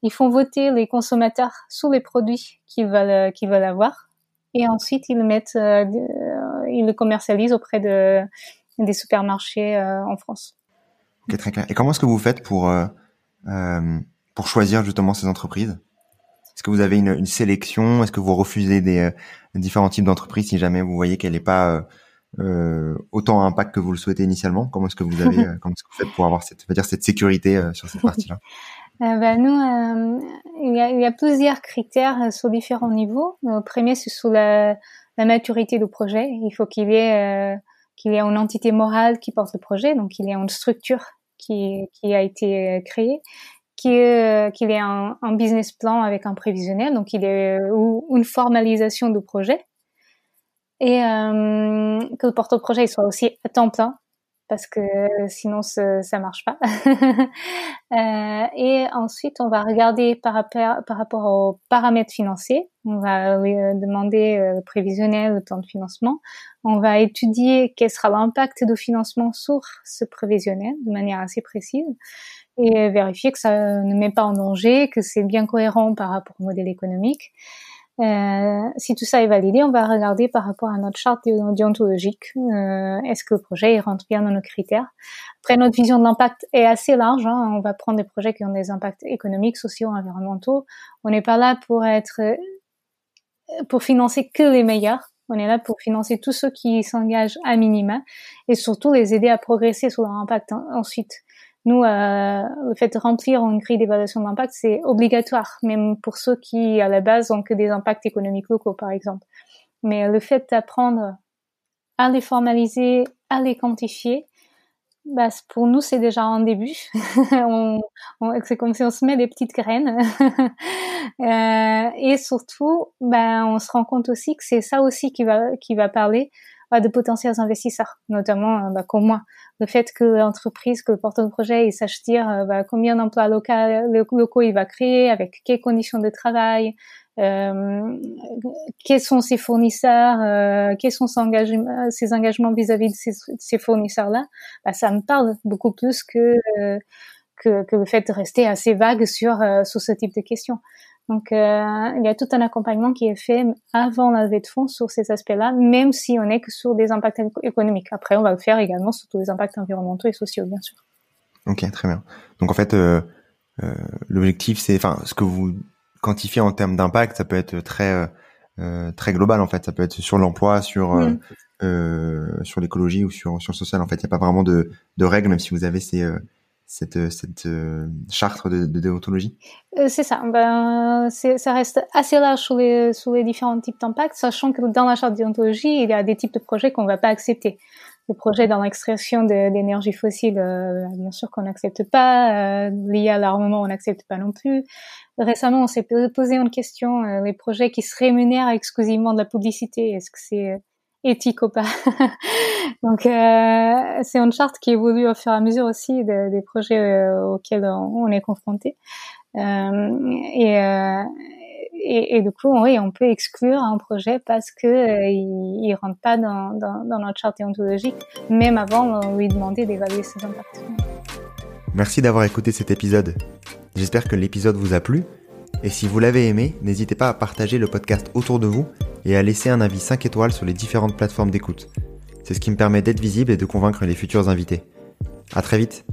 Ils 0.03 0.11
font 0.11 0.29
voter 0.29 0.71
les 0.71 0.87
consommateurs 0.87 1.51
sur 1.69 1.89
les 1.89 2.01
produits 2.01 2.59
qu'ils 2.67 2.87
veulent 2.87 3.31
qu'ils 3.33 3.49
veulent 3.49 3.63
avoir. 3.63 4.09
Et 4.53 4.67
ensuite 4.67 5.09
ils 5.09 5.17
le 5.17 5.23
mettent 5.23 5.55
ils 5.55 6.85
le 6.85 6.93
commercialisent 6.93 7.53
auprès 7.53 7.79
de 7.79 8.21
des 8.77 8.93
supermarchés 8.93 9.77
en 9.77 10.17
France. 10.17 10.55
Ok, 11.27 11.37
très 11.37 11.51
clair. 11.51 11.65
Et 11.69 11.73
comment 11.73 11.91
est-ce 11.91 11.99
que 11.99 12.05
vous 12.05 12.19
faites 12.19 12.43
pour 12.43 12.71
pour 14.35 14.47
choisir 14.47 14.83
justement 14.83 15.13
ces 15.13 15.27
entreprises? 15.27 15.79
Est-ce 16.55 16.63
que 16.63 16.69
vous 16.69 16.79
avez 16.79 16.97
une, 16.97 17.09
une 17.09 17.25
sélection? 17.25 18.03
Est-ce 18.03 18.13
que 18.13 18.21
vous 18.21 18.33
refusez 18.33 18.79
des, 18.79 18.99
euh, 18.99 19.11
différents 19.55 19.89
types 19.89 20.05
d'entreprises 20.05 20.49
si 20.49 20.57
jamais 20.57 20.81
vous 20.81 20.95
voyez 20.95 21.17
qu'elle 21.17 21.33
n'est 21.33 21.41
pas 21.41 21.69
euh, 21.75 21.81
euh, 22.39 22.97
autant 23.11 23.41
à 23.41 23.45
impact 23.45 23.75
que 23.75 23.81
vous 23.81 23.91
le 23.91 23.97
souhaitez 23.97 24.23
initialement? 24.23 24.67
Comment 24.67 24.87
est-ce 24.87 24.95
que 24.95 25.03
vous 25.03 25.21
avez, 25.21 25.35
comment 25.61 25.73
est-ce 25.73 25.83
que 25.83 25.89
vous 25.91 26.05
faites 26.05 26.15
pour 26.15 26.25
avoir 26.25 26.43
cette, 26.43 26.65
dire 26.71 26.85
cette 26.85 27.03
sécurité 27.03 27.61
sur 27.73 27.89
cette 27.89 28.01
partie-là 28.09 28.39
ben 28.99 29.37
nous, 29.37 30.19
il 30.61 30.75
y, 30.75 30.79
a, 30.79 30.89
il, 30.89 31.01
y 31.01 31.05
a, 31.05 31.11
plusieurs 31.11 31.61
critères 31.61 32.31
sur 32.31 32.49
différents 32.49 32.89
niveaux. 32.89 33.37
Le 33.43 33.61
premier, 33.61 33.95
c'est 33.95 34.09
sur 34.09 34.29
la, 34.29 34.77
la, 35.17 35.25
maturité 35.25 35.79
du 35.79 35.87
projet. 35.87 36.27
Il 36.29 36.51
faut 36.51 36.65
qu'il 36.65 36.89
y 36.89 36.95
ait 36.95 37.57
qu'il 37.95 38.13
y 38.13 38.15
ait 38.15 38.21
une 38.21 38.37
entité 38.37 38.71
morale 38.71 39.19
qui 39.19 39.31
porte 39.31 39.53
le 39.53 39.59
projet, 39.59 39.95
donc 39.95 40.19
il 40.19 40.25
y 40.25 40.31
ait 40.31 40.35
une 40.35 40.49
structure 40.49 41.03
qui, 41.37 41.89
qui 41.93 42.13
a 42.13 42.21
été 42.21 42.83
créée 42.85 43.21
qu'il 43.75 43.91
ait 44.71 44.79
un, 44.79 45.17
business 45.33 45.71
plan 45.71 46.01
avec 46.01 46.25
un 46.25 46.33
prévisionnel, 46.33 46.93
donc 46.93 47.13
il 47.13 47.23
est 47.23 47.59
ou 47.71 48.05
une 48.15 48.23
formalisation 48.23 49.09
du 49.09 49.21
projet, 49.21 49.65
et 50.79 51.03
euh, 51.03 51.99
que 52.19 52.27
le 52.27 52.33
porte-projet 52.33 52.87
soit 52.87 53.05
aussi 53.05 53.37
à 53.43 53.49
temps 53.49 53.69
plein, 53.69 53.97
parce 54.47 54.67
que 54.67 54.81
sinon 55.27 55.61
ça, 55.61 56.01
ça 56.01 56.19
marche 56.19 56.45
pas. 56.45 56.57
euh, 57.93 58.47
et 58.55 58.85
ensuite, 58.93 59.37
on 59.39 59.49
va 59.49 59.63
regarder 59.63 60.15
par 60.15 60.33
rapport, 60.33 61.25
aux 61.25 61.59
paramètres 61.69 62.13
financiers. 62.13 62.69
On 62.85 62.99
va 62.99 63.37
demander 63.37 64.37
le 64.37 64.61
prévisionnel, 64.61 65.33
le 65.33 65.41
plan 65.41 65.57
de 65.57 65.65
financement. 65.65 66.19
On 66.63 66.79
va 66.79 66.99
étudier 66.99 67.73
quel 67.75 67.89
sera 67.89 68.09
l'impact 68.09 68.63
du 68.63 68.75
financement 68.75 69.33
sur 69.33 69.61
ce 69.83 70.05
prévisionnel 70.05 70.73
de 70.85 70.91
manière 70.91 71.19
assez 71.19 71.41
précise 71.41 71.85
et 72.57 72.89
vérifier 72.89 73.31
que 73.31 73.39
ça 73.39 73.81
ne 73.81 73.95
met 73.95 74.11
pas 74.11 74.23
en 74.23 74.33
danger, 74.33 74.89
que 74.89 75.01
c'est 75.01 75.23
bien 75.23 75.45
cohérent 75.45 75.93
par 75.93 76.09
rapport 76.09 76.35
au 76.39 76.43
modèle 76.43 76.67
économique. 76.67 77.33
Euh, 78.01 78.69
si 78.75 78.93
tout 78.93 79.05
ça 79.05 79.23
est 79.23 79.27
validé, 79.27 79.63
on 79.63 79.71
va 79.71 79.87
regarder 79.87 80.27
par 80.27 80.45
rapport 80.45 80.69
à 80.69 80.77
notre 80.77 80.99
charte 80.99 81.23
déontologique, 81.25 82.25
euh, 82.35 82.99
est-ce 83.03 83.23
que 83.23 83.35
le 83.35 83.41
projet 83.41 83.79
rentre 83.79 84.05
bien 84.09 84.21
dans 84.21 84.31
nos 84.31 84.41
critères? 84.41 84.87
Après, 85.43 85.55
notre 85.55 85.75
vision 85.75 85.97
de 85.99 86.03
l'impact 86.03 86.45
est 86.51 86.65
assez 86.65 86.97
large. 86.97 87.25
Hein. 87.25 87.53
On 87.55 87.61
va 87.61 87.73
prendre 87.73 87.97
des 87.97 88.03
projets 88.03 88.33
qui 88.33 88.43
ont 88.43 88.51
des 88.51 88.69
impacts 88.69 89.03
économiques, 89.03 89.57
sociaux, 89.57 89.89
environnementaux. 89.89 90.65
On 91.05 91.09
n'est 91.09 91.21
pas 91.21 91.37
là 91.37 91.57
pour 91.67 91.85
être 91.85 92.19
pour 93.69 93.83
financer 93.83 94.29
que 94.33 94.43
les 94.43 94.63
meilleurs. 94.63 95.11
On 95.29 95.35
est 95.35 95.47
là 95.47 95.57
pour 95.57 95.79
financer 95.79 96.19
tous 96.19 96.33
ceux 96.33 96.51
qui 96.51 96.83
s'engagent 96.83 97.37
à 97.45 97.55
minima 97.55 98.01
et 98.47 98.55
surtout 98.55 98.93
les 98.93 99.13
aider 99.13 99.29
à 99.29 99.37
progresser 99.37 99.89
sur 99.89 100.03
leur 100.03 100.11
impact 100.11 100.51
ensuite. 100.73 101.23
Nous, 101.65 101.83
euh, 101.83 102.43
le 102.69 102.75
fait 102.75 102.93
de 102.93 102.99
remplir 102.99 103.41
une 103.41 103.57
grille 103.57 103.79
d'évaluation 103.79 104.21
d'impact, 104.21 104.53
c'est 104.55 104.81
obligatoire, 104.83 105.57
même 105.63 105.97
pour 106.01 106.17
ceux 106.17 106.35
qui, 106.35 106.79
à 106.79 106.87
la 106.87 107.01
base, 107.01 107.31
ont 107.31 107.41
que 107.41 107.55
des 107.55 107.69
impacts 107.69 108.05
économiques 108.05 108.49
locaux, 108.49 108.73
par 108.73 108.91
exemple. 108.91 109.25
Mais 109.81 110.07
le 110.07 110.19
fait 110.19 110.47
d'apprendre 110.49 111.15
à 111.97 112.09
les 112.09 112.21
formaliser, 112.21 113.05
à 113.29 113.41
les 113.41 113.55
quantifier, 113.55 114.27
bah, 115.05 115.29
pour 115.49 115.67
nous, 115.67 115.81
c'est 115.81 115.99
déjà 115.99 116.23
un 116.23 116.39
début. 116.39 116.75
on, 117.31 117.81
c'est 118.43 118.57
comme 118.57 118.73
si 118.73 118.83
on 118.83 118.91
se 118.91 119.05
met 119.05 119.17
des 119.17 119.27
petites 119.27 119.53
graines. 119.53 119.97
euh, 121.19 121.89
et 121.97 122.17
surtout, 122.17 122.87
bah, 123.01 123.45
on 123.45 123.59
se 123.59 123.71
rend 123.71 123.85
compte 123.85 124.09
aussi 124.09 124.35
que 124.35 124.43
c'est 124.43 124.61
ça 124.61 124.81
aussi 124.81 125.13
qui 125.13 125.23
va, 125.23 125.55
qui 125.61 125.75
va 125.75 125.89
parler 125.89 126.31
de 126.71 126.87
potentiels 126.87 127.39
investisseurs, 127.39 127.99
notamment 128.09 128.67
euh, 128.67 128.69
bah, 128.71 128.83
comme 128.83 129.05
moi. 129.05 129.21
Le 129.59 129.67
fait 129.67 129.91
que 129.93 130.03
l'entreprise, 130.03 130.81
que 130.81 130.91
le 130.91 130.97
porteur 130.97 131.25
de 131.25 131.31
projet, 131.31 131.67
il 131.67 131.71
sache 131.71 132.03
dire 132.03 132.29
euh, 132.29 132.45
bah, 132.45 132.63
combien 132.63 132.95
d'emplois 132.95 133.27
locaux, 133.27 134.41
il 134.41 134.53
va 134.53 134.65
créer, 134.65 135.09
avec 135.09 135.41
quelles 135.45 135.61
conditions 135.61 135.99
de 135.99 136.09
travail, 136.09 136.75
euh, 137.19 137.97
quels 138.83 138.99
sont 138.99 139.21
ses 139.21 139.37
fournisseurs, 139.37 140.19
euh, 140.21 140.75
quels 140.77 140.91
sont 140.91 141.07
ses 141.07 142.13
engagements, 142.13 142.53
vis-à-vis 142.53 142.89
de 142.89 143.13
ces, 143.39 143.57
fournisseurs-là, 143.57 144.25
bah, 144.65 144.73
ça 144.73 144.91
me 144.91 144.99
parle 145.01 145.35
beaucoup 145.45 145.71
plus 145.71 146.03
que, 146.03 146.35
que, 147.37 147.63
que 147.63 147.75
le 147.75 147.85
fait 147.85 148.07
de 148.07 148.11
rester 148.11 148.45
assez 148.47 148.73
vague 148.73 149.05
sur 149.05 149.37
sur 149.63 149.79
ce 149.81 149.93
type 149.93 150.13
de 150.15 150.21
questions. 150.21 150.59
Donc, 151.07 151.31
euh, 151.31 151.91
il 151.97 152.01
y 152.03 152.07
a 152.07 152.15
tout 152.15 152.27
un 152.31 152.41
accompagnement 152.41 152.91
qui 152.91 153.07
est 153.07 153.15
fait 153.15 153.45
avant 153.73 154.09
la 154.09 154.25
levée 154.25 154.39
de 154.39 154.47
fonds 154.47 154.67
sur 154.67 154.89
ces 154.89 155.11
aspects-là, 155.11 155.51
même 155.51 155.91
si 155.91 156.17
on 156.19 156.25
n'est 156.25 156.41
que 156.41 156.51
sur 156.51 156.73
des 156.73 156.91
impacts 156.91 157.21
économiques. 157.43 157.87
Après, 157.91 158.15
on 158.15 158.23
va 158.23 158.31
le 158.31 158.37
faire 158.37 158.57
également 158.57 158.91
sur 158.91 159.07
tous 159.09 159.19
les 159.19 159.29
impacts 159.29 159.57
environnementaux 159.59 160.07
et 160.07 160.13
sociaux, 160.13 160.45
bien 160.45 160.59
sûr. 160.61 160.77
Ok, 161.45 161.69
très 161.71 161.87
bien. 161.87 162.03
Donc, 162.39 162.49
en 162.49 162.55
fait, 162.55 162.73
euh, 162.73 163.01
euh, 163.63 163.75
l'objectif, 164.09 164.57
c'est, 164.57 164.75
enfin, 164.75 164.99
ce 165.05 165.13
que 165.13 165.23
vous 165.23 165.53
quantifiez 166.01 166.41
en 166.41 166.51
termes 166.51 166.75
d'impact, 166.75 167.17
ça 167.17 167.25
peut 167.25 167.35
être 167.35 167.59
très 167.59 168.09
très 168.95 169.11
global, 169.11 169.41
en 169.41 169.47
fait. 169.47 169.65
Ça 169.65 169.73
peut 169.73 169.83
être 169.83 169.93
sur 169.93 170.17
l'emploi, 170.17 170.61
sur 170.61 170.95
mm. 170.95 172.43
sur 172.43 172.61
l'écologie 172.61 173.03
ou 173.03 173.11
sur 173.11 173.39
sur 173.41 173.51
le 173.51 173.57
social. 173.57 173.81
En 173.81 173.87
fait, 173.87 173.95
il 173.95 174.05
n'y 174.05 174.07
a 174.07 174.17
pas 174.17 174.25
vraiment 174.25 174.43
de, 174.43 174.71
de 174.97 175.05
règles, 175.05 175.27
même 175.27 175.39
si 175.39 175.49
vous 175.49 175.65
avez 175.65 175.81
ces 175.81 176.09
cette, 176.77 177.09
cette 177.09 177.45
euh, 177.45 177.87
charte 178.11 178.49
de, 178.49 178.65
déontologie 178.65 179.37
euh, 179.79 179.87
C'est 179.87 180.03
ça. 180.03 180.21
Ben, 180.25 181.07
ça 181.09 181.53
reste 181.53 181.79
assez 181.93 182.19
large 182.19 182.41
sur 182.41 182.57
les, 182.57 183.23
différents 183.23 183.61
types 183.61 183.79
d'impact, 183.79 184.15
sachant 184.15 184.51
que 184.51 184.61
dans 184.61 184.83
la 184.83 184.95
charte 184.95 185.13
de 185.13 185.19
déontologie, 185.19 185.83
il 185.83 185.89
y 185.89 185.93
a 185.93 186.03
des 186.03 186.17
types 186.17 186.33
de 186.33 186.39
projets 186.39 186.73
qu'on 186.73 186.81
ne 186.81 186.87
va 186.87 186.97
pas 186.97 187.07
accepter. 187.07 187.57
Les 188.09 188.15
projets 188.15 188.49
dans 188.49 188.61
l'extraction 188.61 189.23
d'énergie 189.23 189.93
fossile, 189.93 190.37
euh, 190.37 190.85
bien 190.97 191.11
sûr 191.11 191.31
qu'on 191.31 191.43
n'accepte 191.43 191.89
pas. 191.89 192.67
Euh, 192.67 192.71
liés 192.89 193.07
à 193.07 193.19
l'armement, 193.19 193.61
on 193.61 193.67
n'accepte 193.67 194.03
pas 194.09 194.17
non 194.17 194.33
plus. 194.33 194.65
Récemment, 195.17 195.63
on 195.63 195.67
s'est 195.67 195.87
posé 196.13 196.35
une 196.35 196.49
question, 196.49 197.03
les 197.21 197.31
projets 197.31 197.71
qui 197.71 197.83
se 197.83 197.95
rémunèrent 197.97 198.49
exclusivement 198.49 199.13
de 199.13 199.19
la 199.19 199.25
publicité, 199.25 199.91
est-ce 199.91 200.11
que 200.11 200.19
c'est 200.19 200.61
pas. 201.53 201.65
Donc 202.83 203.05
euh, 203.05 203.99
c'est 204.03 204.19
une 204.19 204.31
charte 204.31 204.57
qui 204.59 204.71
évolue 204.71 205.07
au 205.07 205.13
fur 205.13 205.31
et 205.31 205.35
à 205.35 205.39
mesure 205.39 205.65
aussi 205.65 206.03
des 206.03 206.41
projets 206.45 206.79
euh, 206.79 207.33
auxquels 207.33 207.65
on, 207.65 208.07
est 208.07 208.21
confronté. 208.21 208.77
Euh, 209.35 211.03
et, 211.87 212.21
du 212.21 212.31
coup, 212.31 212.57
oui, 212.59 212.79
on 212.79 212.91
peut 212.91 213.09
exclure 213.09 213.61
un 213.61 213.77
projet 213.77 214.17
parce 214.19 214.49
que 214.49 215.07
il, 215.11 215.65
il 215.65 215.75
rentre 215.75 215.99
pas 216.01 216.17
dans, 216.17 216.53
notre 216.99 217.19
charte 217.19 217.37
déontologique, 217.37 217.95
même 218.29 218.57
avant 218.57 218.99
de 218.99 219.17
lui 219.17 219.27
demander 219.27 219.65
d'évaluer 219.65 220.01
ses 220.01 220.23
impacts. 220.25 220.63
Merci 221.75 222.01
d'avoir 222.01 222.23
écouté 222.23 222.51
cet 222.51 222.71
épisode. 222.71 223.13
J'espère 223.75 224.07
que 224.07 224.15
l'épisode 224.15 224.55
vous 224.55 224.73
a 224.73 224.79
plu. 224.79 225.03
Et 225.63 225.69
si 225.69 225.87
vous 225.87 225.99
l'avez 225.99 226.27
aimé, 226.27 226.55
n'hésitez 226.61 226.95
pas 226.95 227.09
à 227.09 227.13
partager 227.13 227.57
le 227.57 227.67
podcast 227.67 228.11
autour 228.13 228.39
de 228.39 228.47
vous 228.47 228.67
et 229.05 229.15
à 229.15 229.23
laisser 229.23 229.49
un 229.49 229.61
avis 229.61 229.79
5 229.79 230.05
étoiles 230.05 230.31
sur 230.31 230.45
les 230.45 230.53
différentes 230.53 230.97
plateformes 230.97 231.31
d'écoute. 231.31 231.69
C'est 232.23 232.33
ce 232.33 232.39
qui 232.39 232.51
me 232.51 232.55
permet 232.55 232.81
d'être 232.81 232.99
visible 232.99 233.31
et 233.31 233.37
de 233.37 233.45
convaincre 233.45 233.85
les 233.85 233.95
futurs 233.95 234.29
invités. 234.29 234.63
À 235.33 235.41
très 235.41 235.57
vite 235.57 235.85